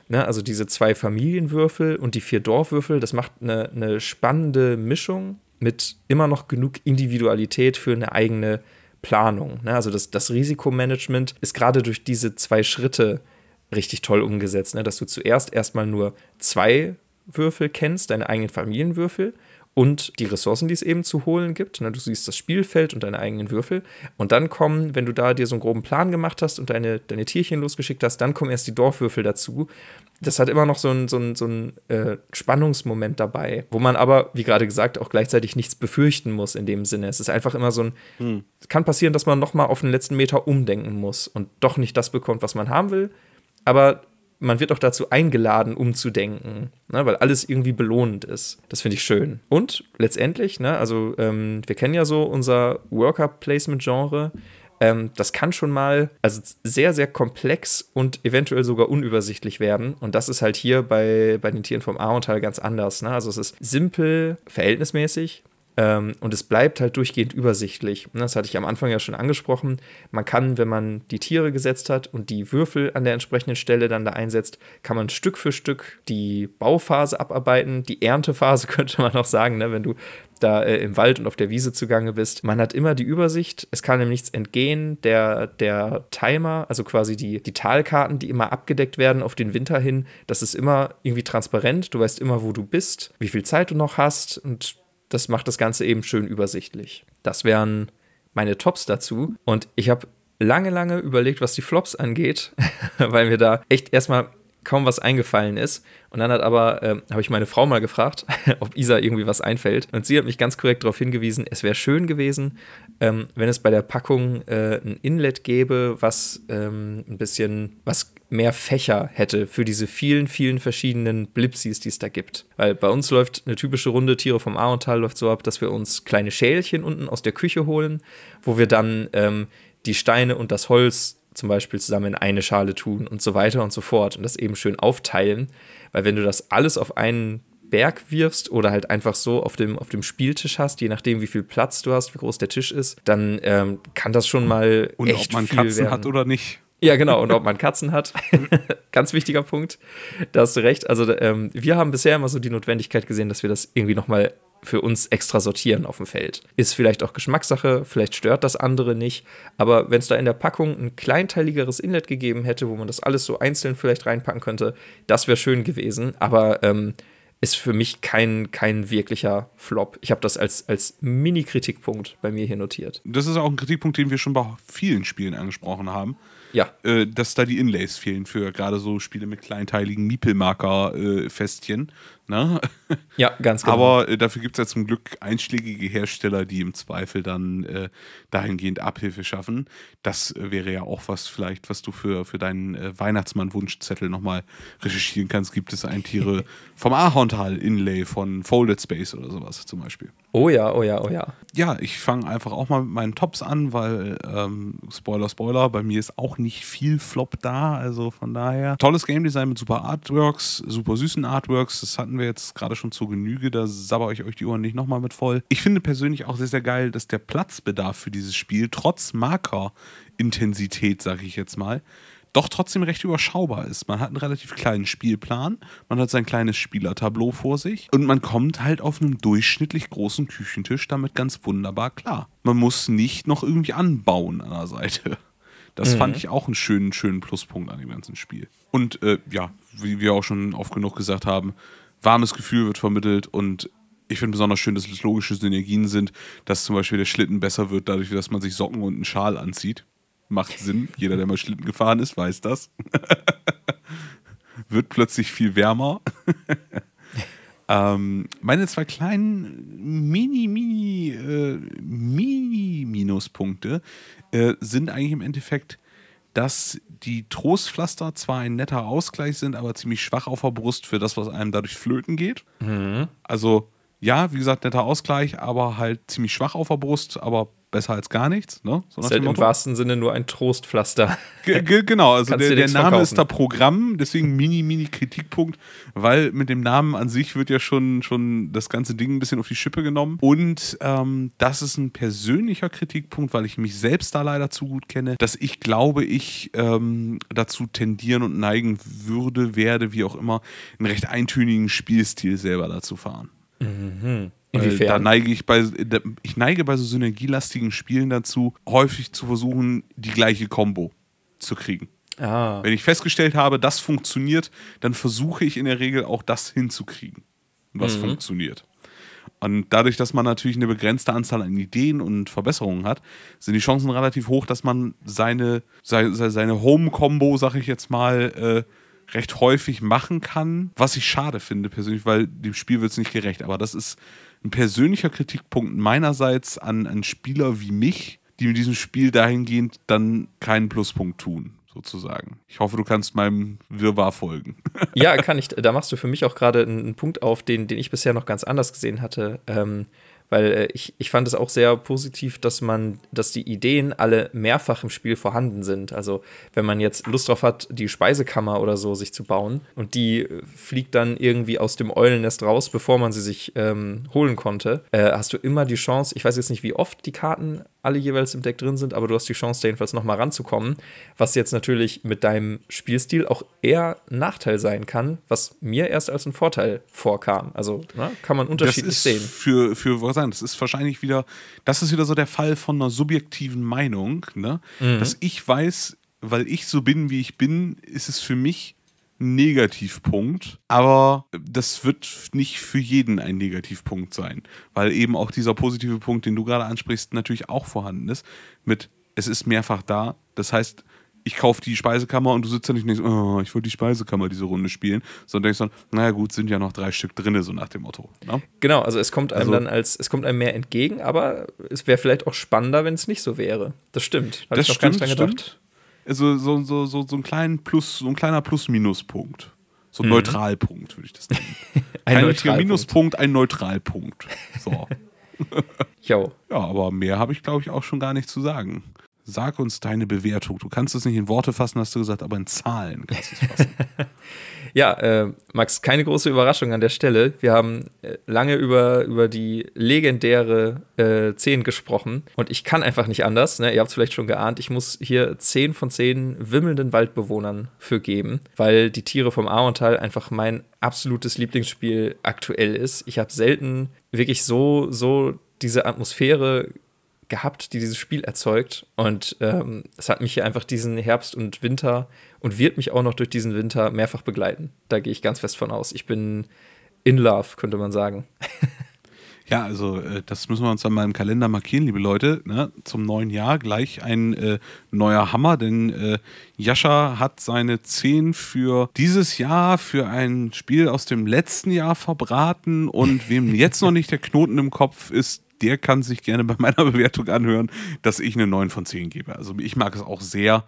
[0.08, 5.40] Ne, also diese zwei Familienwürfel und die vier Dorfwürfel, das macht eine, eine spannende Mischung
[5.60, 8.62] mit immer noch genug Individualität für eine eigene
[9.02, 9.62] Planung.
[9.64, 13.22] Ne, also das, das Risikomanagement ist gerade durch diese zwei Schritte
[13.74, 14.84] richtig toll umgesetzt, ne?
[14.84, 16.96] dass du zuerst erstmal nur zwei
[17.26, 19.34] Würfel kennst, deine eigenen Familienwürfel
[19.76, 21.82] und die Ressourcen, die es eben zu holen gibt.
[21.82, 21.92] Ne?
[21.92, 23.84] Du siehst das Spielfeld und deine eigenen Würfel.
[24.16, 27.00] Und dann kommen, wenn du da dir so einen groben Plan gemacht hast und deine,
[27.00, 29.68] deine Tierchen losgeschickt hast, dann kommen erst die Dorfwürfel dazu.
[30.22, 34.30] Das hat immer noch so einen so so ein, äh, Spannungsmoment dabei, wo man aber,
[34.34, 37.10] wie gerade gesagt, auch gleichzeitig nichts befürchten muss in dem Sinne.
[37.10, 38.44] Es ist einfach immer so ein, hm.
[38.70, 42.12] kann passieren, dass man nochmal auf den letzten Meter umdenken muss und doch nicht das
[42.12, 43.12] bekommt, was man haben will
[43.66, 44.02] aber
[44.46, 48.60] man wird auch dazu eingeladen, umzudenken, ne, weil alles irgendwie belohnend ist.
[48.70, 49.40] Das finde ich schön.
[49.50, 54.32] Und letztendlich, ne, also ähm, wir kennen ja so unser Worker-Placement-Genre.
[54.80, 59.96] Ähm, das kann schon mal also sehr, sehr komplex und eventuell sogar unübersichtlich werden.
[60.00, 63.02] Und das ist halt hier bei, bei den Tieren vom A-Teil ganz anders.
[63.02, 63.10] Ne?
[63.10, 65.44] Also es ist simpel, verhältnismäßig,
[65.78, 68.08] und es bleibt halt durchgehend übersichtlich.
[68.14, 69.78] Das hatte ich am Anfang ja schon angesprochen.
[70.12, 73.90] Man kann, wenn man die Tiere gesetzt hat und die Würfel an der entsprechenden Stelle
[73.90, 77.84] dann da einsetzt, kann man Stück für Stück die Bauphase abarbeiten.
[77.84, 79.72] Die Erntephase könnte man auch sagen, ne?
[79.72, 79.96] wenn du
[80.40, 82.44] da äh, im Wald und auf der Wiese zugange bist.
[82.44, 85.00] Man hat immer die Übersicht, es kann ihm nichts entgehen.
[85.02, 89.80] Der, der Timer, also quasi die, die Talkarten, die immer abgedeckt werden auf den Winter
[89.80, 91.94] hin, das ist immer irgendwie transparent.
[91.94, 94.76] Du weißt immer, wo du bist, wie viel Zeit du noch hast und
[95.10, 97.06] das macht das Ganze eben schön übersichtlich.
[97.24, 97.92] Das wären
[98.34, 99.36] meine Tops dazu.
[99.46, 100.08] Und ich habe
[100.40, 102.54] lange, lange überlegt, was die Flops angeht,
[102.98, 104.30] weil mir da echt erstmal
[104.64, 105.86] kaum was eingefallen ist.
[106.10, 108.26] Und dann hat aber, äh, habe ich meine Frau mal gefragt,
[108.60, 109.88] ob Isa irgendwie was einfällt.
[109.94, 112.58] Und sie hat mich ganz korrekt darauf hingewiesen, es wäre schön gewesen,
[113.00, 118.14] ähm, wenn es bei der Packung äh, ein Inlet gäbe, was ähm, ein bisschen, was
[118.30, 122.46] mehr Fächer hätte für diese vielen, vielen verschiedenen Blipsies, die es da gibt.
[122.58, 125.72] Weil bei uns läuft eine typische Runde Tiere vom Ahrtal läuft so ab, dass wir
[125.72, 128.02] uns kleine Schälchen unten aus der Küche holen,
[128.42, 129.48] wo wir dann ähm,
[129.86, 133.62] die Steine und das Holz zum Beispiel zusammen in eine Schale tun und so weiter
[133.62, 135.50] und so fort und das eben schön aufteilen,
[135.92, 139.78] weil wenn du das alles auf einen Berg wirfst oder halt einfach so auf dem,
[139.78, 142.72] auf dem Spieltisch hast, je nachdem, wie viel Platz du hast, wie groß der Tisch
[142.72, 145.92] ist, dann ähm, kann das schon mal und echt ob man viel Katzen werden.
[145.92, 146.60] hat oder nicht.
[146.82, 148.14] Ja, genau, und ob man Katzen hat.
[148.92, 149.80] Ganz wichtiger Punkt.
[150.34, 150.90] Da hast du recht.
[150.90, 154.34] Also, ähm, wir haben bisher immer so die Notwendigkeit gesehen, dass wir das irgendwie nochmal
[154.62, 156.42] für uns extra sortieren auf dem Feld.
[156.56, 159.26] Ist vielleicht auch Geschmackssache, vielleicht stört das andere nicht,
[159.58, 163.00] aber wenn es da in der Packung ein kleinteiligeres Inlet gegeben hätte, wo man das
[163.00, 164.74] alles so einzeln vielleicht reinpacken könnte,
[165.08, 166.96] das wäre schön gewesen, aber ähm,
[167.46, 170.00] ist für mich kein, kein wirklicher Flop.
[170.02, 173.02] Ich habe das als, als Mini-Kritikpunkt bei mir hier notiert.
[173.06, 176.18] Das ist auch ein Kritikpunkt, den wir schon bei vielen Spielen angesprochen haben.
[176.54, 176.72] Ja.
[176.82, 181.90] Äh, dass da die Inlays fehlen für gerade so Spiele mit kleinteiligen Miepelmarker-Festchen.
[181.90, 181.92] Äh,
[182.30, 182.62] ne?
[183.18, 183.76] Ja, ganz genau.
[183.76, 187.90] Aber äh, dafür gibt es ja zum Glück einschlägige Hersteller, die im Zweifel dann äh,
[188.30, 189.68] dahingehend Abhilfe schaffen.
[190.04, 194.44] Das äh, wäre ja auch was vielleicht, was du für, für deinen äh, Weihnachtsmann-Wunschzettel nochmal
[194.82, 195.54] recherchieren kannst.
[195.54, 196.44] Gibt es ein Tiere
[196.76, 200.12] vom Ahorntal-Inlay von Folded Space oder sowas zum Beispiel.
[200.34, 201.28] Oh ja, oh ja, oh ja.
[201.56, 205.82] Ja, ich fange einfach auch mal mit meinen Tops an, weil ähm, Spoiler, Spoiler, bei
[205.82, 208.78] mir ist auch nicht viel Flop da, also von daher.
[208.78, 212.92] Tolles Game Design mit super Artworks, super süßen Artworks, das hatten wir jetzt gerade schon
[212.92, 215.44] zur Genüge, da sabber ich euch die Ohren nicht nochmal mit voll.
[215.50, 221.02] Ich finde persönlich auch sehr, sehr geil, dass der Platzbedarf für dieses Spiel trotz Markerintensität,
[221.02, 221.82] sage ich jetzt mal,
[222.36, 223.88] doch trotzdem recht überschaubar ist.
[223.88, 225.58] Man hat einen relativ kleinen Spielplan,
[225.88, 230.28] man hat sein kleines Spielertableau vor sich und man kommt halt auf einem durchschnittlich großen
[230.28, 232.28] Küchentisch damit ganz wunderbar klar.
[232.44, 235.18] Man muss nicht noch irgendwie anbauen an der Seite.
[235.76, 235.98] Das mhm.
[235.98, 238.48] fand ich auch einen schönen, schönen Pluspunkt an dem ganzen Spiel.
[238.72, 241.54] Und äh, ja, wie wir auch schon oft genug gesagt haben,
[242.02, 243.70] warmes Gefühl wird vermittelt und
[244.08, 246.12] ich finde besonders schön, dass es logische Synergien sind,
[246.46, 249.38] dass zum Beispiel der Schlitten besser wird, dadurch, dass man sich Socken und einen Schal
[249.38, 249.86] anzieht.
[250.30, 250.90] Macht Sinn.
[250.98, 252.72] Jeder, der mal Schlitten gefahren ist, weiß das.
[254.70, 256.02] Wird plötzlich viel wärmer.
[257.68, 261.60] ähm, meine zwei kleinen Mini, Mini, äh,
[264.32, 265.78] äh, sind eigentlich im Endeffekt,
[266.36, 271.00] dass die Trostpflaster zwar ein netter Ausgleich sind, aber ziemlich schwach auf der Brust für
[271.00, 272.46] das, was einem dadurch flöten geht.
[272.60, 273.08] Mhm.
[273.24, 273.70] Also,
[274.00, 278.08] ja, wie gesagt, netter Ausgleich, aber halt ziemlich schwach auf der Brust, aber besser als
[278.08, 278.64] gar nichts.
[278.64, 278.84] Ne?
[278.88, 281.18] So ist halt im wahrsten Sinne nur ein Trostpflaster.
[281.44, 283.04] G genau, also der, der Name verkaufen.
[283.04, 285.60] ist da Programm, deswegen mini, mini Kritikpunkt,
[285.94, 289.40] weil mit dem Namen an sich wird ja schon, schon das ganze Ding ein bisschen
[289.40, 290.20] auf die Schippe genommen.
[290.22, 294.88] Und ähm, das ist ein persönlicher Kritikpunkt, weil ich mich selbst da leider zu gut
[294.88, 300.42] kenne, dass ich glaube, ich ähm, dazu tendieren und neigen würde, werde, wie auch immer,
[300.80, 303.32] einen recht eintönigen Spielstil selber dazu fahren.
[303.60, 304.32] Mhm.
[304.56, 304.88] Inwiefern?
[304.88, 305.66] Da neige ich bei,
[306.24, 310.92] ich neige bei so synergielastigen Spielen dazu, häufig zu versuchen, die gleiche Combo
[311.40, 311.90] zu kriegen.
[312.18, 312.62] Ah.
[312.64, 317.24] Wenn ich festgestellt habe, das funktioniert, dann versuche ich in der Regel auch das hinzukriegen,
[317.74, 318.02] was mhm.
[318.02, 318.66] funktioniert.
[319.42, 323.02] Und dadurch, dass man natürlich eine begrenzte Anzahl an Ideen und Verbesserungen hat,
[323.40, 328.66] sind die Chancen relativ hoch, dass man seine, seine, seine Home-Combo, sag ich jetzt mal,
[328.68, 330.72] äh, recht häufig machen kann.
[330.78, 333.44] Was ich schade finde persönlich, weil dem Spiel wird es nicht gerecht.
[333.44, 334.00] Aber das ist
[334.46, 340.28] ein persönlicher Kritikpunkt meinerseits an, an Spieler wie mich, die mit diesem Spiel dahingehend dann
[340.40, 342.40] keinen Pluspunkt tun sozusagen.
[342.48, 344.56] Ich hoffe, du kannst meinem Wirrwarr folgen.
[344.94, 345.50] ja, kann ich.
[345.50, 348.26] Da machst du für mich auch gerade einen Punkt auf, den, den ich bisher noch
[348.26, 349.40] ganz anders gesehen hatte.
[349.48, 349.88] Ähm,
[350.30, 354.30] Weil äh, ich, ich fand es auch sehr positiv, dass man, dass die Ideen alle
[354.34, 355.94] mehrfach im Spiel vorhanden sind.
[355.94, 356.24] Also
[356.54, 360.22] wenn man jetzt Lust drauf hat, die Speisekammer oder so sich zu bauen und die
[360.22, 364.84] äh, fliegt dann irgendwie aus dem Eulennest raus, bevor man sie sich ähm, holen konnte,
[364.92, 367.98] äh, hast du immer die Chance, ich weiß jetzt nicht, wie oft die Karten alle
[367.98, 370.78] jeweils im Deck drin sind, aber du hast die Chance, da jedenfalls nochmal ranzukommen,
[371.18, 376.10] was jetzt natürlich mit deinem Spielstil auch eher ein Nachteil sein kann, was mir erst
[376.10, 377.52] als ein Vorteil vorkam.
[377.54, 379.22] Also ne, kann man unterschiedlich das ist sehen.
[379.22, 381.26] Für, für was sagen, das ist wahrscheinlich wieder,
[381.64, 384.60] das ist wieder so der Fall von einer subjektiven Meinung, ne?
[384.80, 385.00] Mhm.
[385.00, 388.76] dass ich weiß, weil ich so bin, wie ich bin, ist es für mich
[389.18, 394.44] Negativpunkt, aber das wird nicht für jeden ein Negativpunkt sein,
[394.74, 398.26] weil eben auch dieser positive Punkt, den du gerade ansprichst, natürlich auch vorhanden ist.
[398.66, 400.84] Mit es ist mehrfach da, das heißt,
[401.28, 403.72] ich kaufe die Speisekammer und du sitzt da nicht und denkst, oh, ich wollte die
[403.72, 407.42] Speisekammer diese Runde spielen, sondern denkst dann, naja gut, sind ja noch drei Stück drin,
[407.42, 408.10] so nach dem Motto.
[408.28, 408.44] Ne?
[408.60, 411.88] Genau, also es kommt einem Also- dann als, es kommt einem mehr entgegen, aber es
[411.88, 413.74] wäre vielleicht auch spannender, wenn es nicht so wäre.
[413.92, 414.46] Das stimmt.
[414.52, 415.42] Hab Das ich noch gar nicht stimmt, dran gedacht.
[415.48, 415.62] stimmt.
[416.06, 419.52] Also so, so, so, so ein kleinen Plus, so ein kleiner Plus-Minus-Punkt.
[419.92, 420.14] So ein Mhm.
[420.16, 421.44] Neutralpunkt, würde ich das nennen.
[422.06, 422.56] Ein Kein richtiger.
[422.58, 424.28] Minuspunkt, ein Neutralpunkt.
[424.60, 424.88] So.
[426.02, 426.32] Jo.
[426.52, 428.84] ja, aber mehr habe ich, glaube ich, auch schon gar nicht zu sagen.
[429.24, 430.60] Sag uns deine Bewertung.
[430.60, 433.36] Du kannst es nicht in Worte fassen, hast du gesagt, aber in Zahlen kannst du
[433.36, 433.74] es fassen.
[434.76, 437.32] Ja, äh, Max, keine große Überraschung an der Stelle.
[437.40, 443.08] Wir haben äh, lange über, über die legendäre äh, 10 gesprochen und ich kann einfach
[443.08, 443.60] nicht anders.
[443.60, 443.74] Ne?
[443.74, 448.02] Ihr habt es vielleicht schon geahnt, ich muss hier 10 von 10 wimmelnden Waldbewohnern für
[448.02, 453.08] geben, weil die Tiere vom Ahrtal einfach mein absolutes Lieblingsspiel aktuell ist.
[453.08, 456.68] Ich habe selten wirklich so, so diese Atmosphäre
[457.30, 458.86] gehabt, die dieses Spiel erzeugt.
[458.96, 462.08] Und ähm, es hat mich hier einfach diesen Herbst und Winter
[462.46, 464.70] und wird mich auch noch durch diesen Winter mehrfach begleiten.
[464.88, 465.92] Da gehe ich ganz fest von aus.
[465.92, 466.46] Ich bin
[467.04, 468.26] in love, könnte man sagen.
[469.48, 472.42] Ja, also äh, das müssen wir uns dann mal im Kalender markieren, liebe Leute.
[472.46, 472.72] Ne?
[472.84, 474.58] Zum neuen Jahr gleich ein äh,
[474.90, 476.18] neuer Hammer, denn äh,
[476.58, 482.88] Jascha hat seine 10 für dieses Jahr für ein Spiel aus dem letzten Jahr verbraten
[482.88, 486.56] und wem jetzt noch nicht der Knoten im Kopf ist, der kann sich gerne bei
[486.58, 487.70] meiner Bewertung anhören,
[488.02, 489.36] dass ich eine 9 von 10 gebe.
[489.36, 490.66] Also ich mag es auch sehr,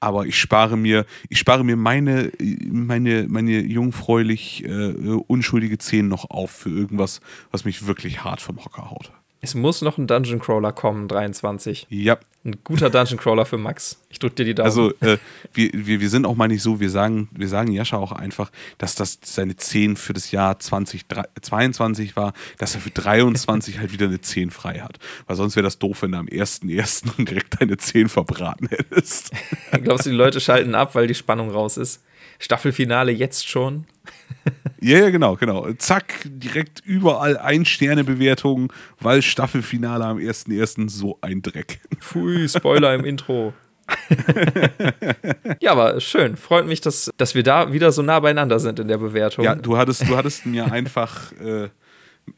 [0.00, 2.32] aber ich spare mir, ich spare mir meine,
[2.70, 4.92] meine, meine jungfräulich äh,
[5.26, 7.20] unschuldige 10 noch auf für irgendwas,
[7.50, 9.12] was mich wirklich hart vom Hocker haut.
[9.42, 11.86] Es muss noch ein Dungeon Crawler kommen, 23.
[11.88, 13.98] Ja, Ein guter Dungeon Crawler für Max.
[14.10, 14.66] Ich drücke dir die Daumen.
[14.66, 15.16] also äh,
[15.54, 18.50] wir, wir, wir sind auch mal nicht so, wir sagen, wir sagen Jascha auch einfach,
[18.76, 24.06] dass das seine 10 für das Jahr 2022 war, dass er für 23 halt wieder
[24.06, 24.98] eine 10 frei hat.
[25.26, 27.24] Weil sonst wäre das doof, wenn du am 1.1.
[27.24, 29.30] direkt deine 10 verbraten hättest.
[29.82, 32.02] Glaubst du, die Leute schalten ab, weil die Spannung raus ist?
[32.38, 33.86] Staffelfinale jetzt schon?
[34.82, 35.70] Ja, ja, genau, genau.
[35.74, 40.88] Zack, direkt überall Ein-Sterne-Bewertungen, weil Staffelfinale am 1.1.
[40.88, 41.80] so ein Dreck.
[41.98, 43.52] Pfui, Spoiler im Intro.
[45.60, 46.36] ja, aber schön.
[46.36, 49.44] Freut mich, dass, dass wir da wieder so nah beieinander sind in der Bewertung.
[49.44, 51.68] Ja, du hattest, du hattest mir einfach, äh,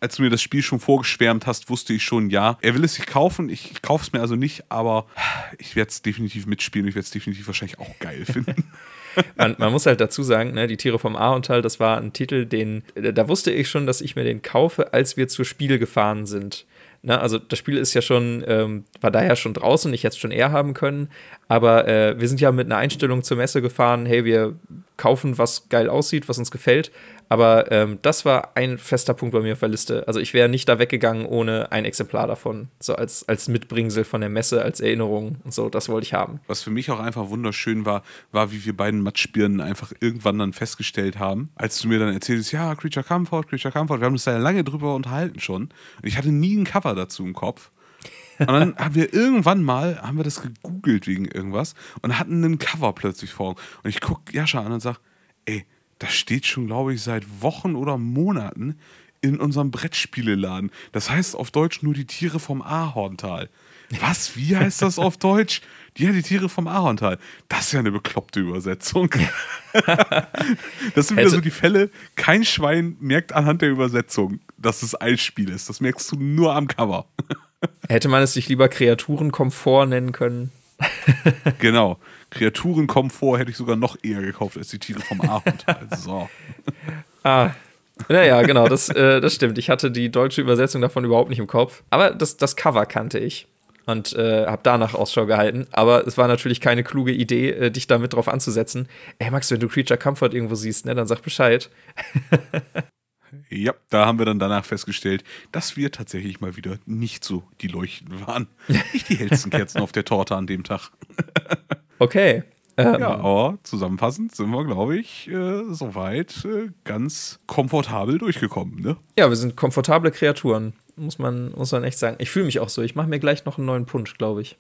[0.01, 2.95] als du mir das Spiel schon vorgeschwärmt hast, wusste ich schon, ja, er will es
[2.95, 3.49] sich kaufen.
[3.49, 5.07] Ich, ich kaufe es mir also nicht, aber
[5.59, 6.89] ich werde es definitiv mitspielen.
[6.89, 8.65] Ich werde es definitiv wahrscheinlich auch geil finden.
[9.37, 12.47] Man, man muss halt dazu sagen, ne, die Tiere vom Ahorntal, das war ein Titel,
[12.47, 16.27] den, da wusste ich schon, dass ich mir den kaufe, als wir zur Spiel gefahren
[16.27, 16.67] sind.
[17.03, 20.19] Ne, also das Spiel ist ja schon, ähm, war daher schon draußen, ich hätte es
[20.19, 21.09] schon eher haben können,
[21.49, 24.55] aber äh, wir sind ja mit einer Einstellung zur Messe gefahren, hey, wir
[24.97, 26.93] kaufen, was geil aussieht, was uns gefällt,
[27.33, 30.07] aber ähm, das war ein fester Punkt bei mir auf der Liste.
[30.07, 34.21] Also ich wäre nicht da weggegangen ohne ein Exemplar davon, so als, als Mitbringsel von
[34.21, 36.41] der Messe, als Erinnerung und so, das wollte ich haben.
[36.47, 40.53] Was für mich auch einfach wunderschön war, war, wie wir beiden Matschbirnen einfach irgendwann dann
[40.53, 44.25] festgestellt haben, als du mir dann erzählst, ja, Creature Comfort, Creature Comfort, wir haben uns
[44.25, 45.63] da ja lange drüber unterhalten schon.
[45.63, 45.73] Und
[46.03, 47.71] ich hatte nie ein Cover dazu im Kopf.
[48.39, 52.59] Und dann haben wir irgendwann mal, haben wir das gegoogelt wegen irgendwas und hatten ein
[52.59, 53.57] Cover plötzlich vor.
[53.83, 54.99] Und ich gucke Jascha an und sage,
[55.45, 55.65] ey,
[55.99, 58.79] das steht schon, glaube ich, seit Wochen oder Monaten
[59.21, 60.71] in unserem Brettspieleladen.
[60.91, 63.49] Das heißt auf Deutsch nur die Tiere vom Ahorntal.
[64.01, 64.37] Was?
[64.37, 65.61] Wie heißt das auf Deutsch?
[65.99, 67.19] Ja, die Tiere vom Ahorntal.
[67.49, 69.11] Das ist ja eine bekloppte Übersetzung.
[70.95, 74.95] das sind wieder Hätte- so die Fälle, kein Schwein merkt anhand der Übersetzung, dass es
[74.95, 75.69] ein Spiel ist.
[75.69, 77.07] Das merkst du nur am Cover.
[77.89, 80.51] Hätte man es sich lieber Kreaturenkomfort nennen können?
[81.59, 81.99] genau.
[82.31, 85.87] Kreaturenkomfort hätte ich sogar noch eher gekauft als die Tiere vom Ahorntal.
[85.97, 86.29] So.
[87.23, 87.51] Ah.
[88.09, 89.59] Naja, genau, das, äh, das stimmt.
[89.59, 91.83] Ich hatte die deutsche Übersetzung davon überhaupt nicht im Kopf.
[91.91, 93.47] Aber das, das Cover kannte ich
[93.87, 95.67] und äh, habe danach Ausschau gehalten.
[95.73, 98.89] Aber es war natürlich keine kluge Idee, äh, dich damit drauf anzusetzen.
[99.19, 101.71] Ey, Max, wenn du Creature Comfort irgendwo siehst, ne, dann sag Bescheid.
[103.51, 107.69] Ja, da haben wir dann danach festgestellt, dass wir tatsächlich mal wieder nicht so die
[107.69, 108.47] Leuchten waren.
[108.93, 110.91] Nicht die hellsten Kerzen auf der Torte an dem Tag.
[111.99, 112.43] Okay.
[112.77, 118.81] Ähm, Ja, aber zusammenfassend sind wir, glaube ich, äh, soweit äh, ganz komfortabel durchgekommen.
[118.81, 118.97] Ne?
[119.17, 122.17] ja, wir sind komfortable Kreaturen, muss man, muss man echt sagen.
[122.19, 122.83] Ich fühle mich auch so.
[122.83, 124.57] Ich mache mir gleich noch einen neuen Punsch, glaube ich.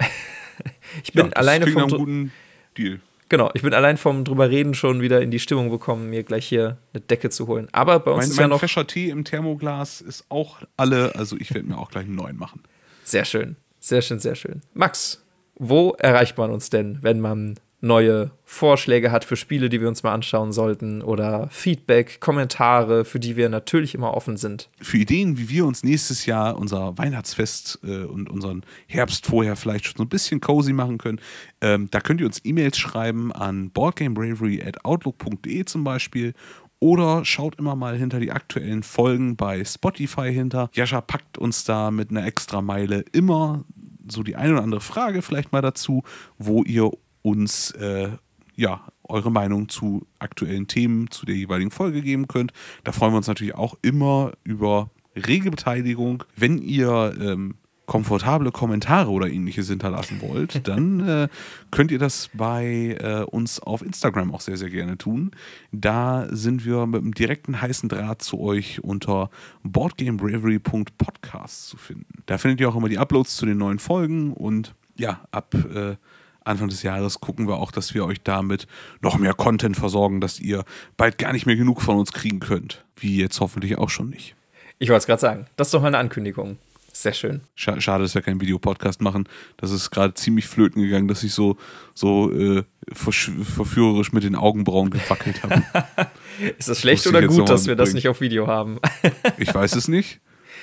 [1.04, 2.32] ich bin ja, das alleine vom Dr- guten
[2.76, 3.00] Deal.
[3.34, 6.46] Genau, ich bin allein vom drüber reden schon wieder in die Stimmung gekommen, mir gleich
[6.46, 7.66] hier eine Decke zu holen.
[7.72, 11.16] Aber bei uns Mein, ist ja mein noch fescher Tee im Thermoglas ist auch alle,
[11.16, 12.62] also ich werde mir auch gleich einen neuen machen.
[13.02, 14.60] sehr schön, sehr schön, sehr schön.
[14.72, 15.20] Max,
[15.56, 20.02] wo erreicht man uns denn, wenn man neue Vorschläge hat für Spiele, die wir uns
[20.02, 24.70] mal anschauen sollten oder Feedback, Kommentare, für die wir natürlich immer offen sind?
[24.80, 29.86] Für Ideen, wie wir uns nächstes Jahr unser Weihnachtsfest äh, und unseren Herbst vorher vielleicht
[29.86, 31.20] schon so ein bisschen cozy machen können,
[31.60, 36.34] ähm, da könnt ihr uns E-Mails schreiben an boardgamebravery@outlook.de zum Beispiel
[36.80, 40.68] oder schaut immer mal hinter die aktuellen Folgen bei Spotify hinter.
[40.74, 43.64] Jascha packt uns da mit einer extra Meile immer
[44.06, 46.02] so die eine oder andere Frage vielleicht mal dazu,
[46.38, 46.90] wo ihr
[47.24, 48.10] uns äh,
[48.54, 52.52] ja eure Meinung zu aktuellen Themen zu der jeweiligen Folge geben könnt.
[52.84, 56.24] Da freuen wir uns natürlich auch immer über rege Beteiligung.
[56.36, 57.56] Wenn ihr ähm,
[57.86, 61.28] komfortable Kommentare oder ähnliches hinterlassen wollt, dann äh,
[61.70, 65.32] könnt ihr das bei äh, uns auf Instagram auch sehr, sehr gerne tun.
[65.70, 69.30] Da sind wir mit einem direkten heißen Draht zu euch unter
[69.62, 72.22] boardgamebravery.podcast zu finden.
[72.26, 75.96] Da findet ihr auch immer die Uploads zu den neuen Folgen und ja, ab äh,
[76.44, 78.66] Anfang des Jahres gucken wir auch, dass wir euch damit
[79.00, 80.64] noch mehr Content versorgen, dass ihr
[80.96, 82.84] bald gar nicht mehr genug von uns kriegen könnt.
[82.96, 84.34] Wie jetzt hoffentlich auch schon nicht.
[84.78, 86.58] Ich wollte es gerade sagen, das ist doch mal eine Ankündigung.
[86.92, 87.40] Sehr schön.
[87.58, 89.28] Scha- Schade, dass wir keinen Videopodcast machen.
[89.56, 91.56] Das ist gerade ziemlich flöten gegangen, dass ich so,
[91.92, 95.62] so äh, verführerisch mit den Augenbrauen gewackelt habe.
[96.58, 98.78] Ist das schlecht oder gut, dass wir das nicht auf Video haben?
[99.38, 100.20] Ich weiß es nicht.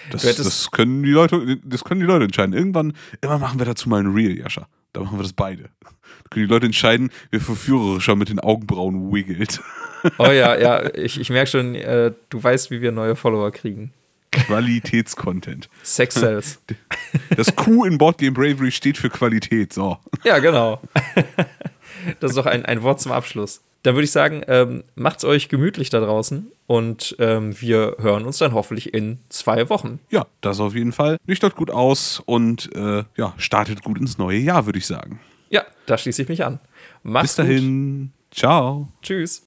[0.09, 2.53] Das, das, können die Leute, das können die Leute entscheiden.
[2.53, 4.67] Irgendwann, irgendwann machen wir dazu mal ein Reel, Jascha.
[4.93, 5.63] Da machen wir das beide.
[5.81, 5.89] Da
[6.29, 9.61] können die Leute entscheiden, wer verführerischer mit den Augenbrauen wiggelt.
[10.17, 13.93] oh ja, ja, ich, ich merke schon, äh, du weißt, wie wir neue Follower kriegen.
[14.31, 15.69] Qualitätscontent.
[15.83, 16.61] Sex Cells.
[17.35, 19.73] Das Q in Boardgame Bravery steht für Qualität.
[19.73, 19.97] So.
[20.23, 20.81] Ja, genau.
[22.19, 23.61] Das ist doch ein, ein Wort zum Abschluss.
[23.83, 28.37] Dann würde ich sagen, ähm, macht's euch gemütlich da draußen und ähm, wir hören uns
[28.37, 29.99] dann hoffentlich in zwei Wochen.
[30.09, 31.17] Ja, das auf jeden Fall.
[31.25, 35.19] Nüchtert gut aus und äh, ja, startet gut ins neue Jahr, würde ich sagen.
[35.49, 36.61] Ja, da schließe ich mich an.
[37.03, 38.13] Macht's Bis dahin.
[38.31, 38.85] Ciao.
[38.85, 39.01] Gut.
[39.01, 39.39] Tschüss.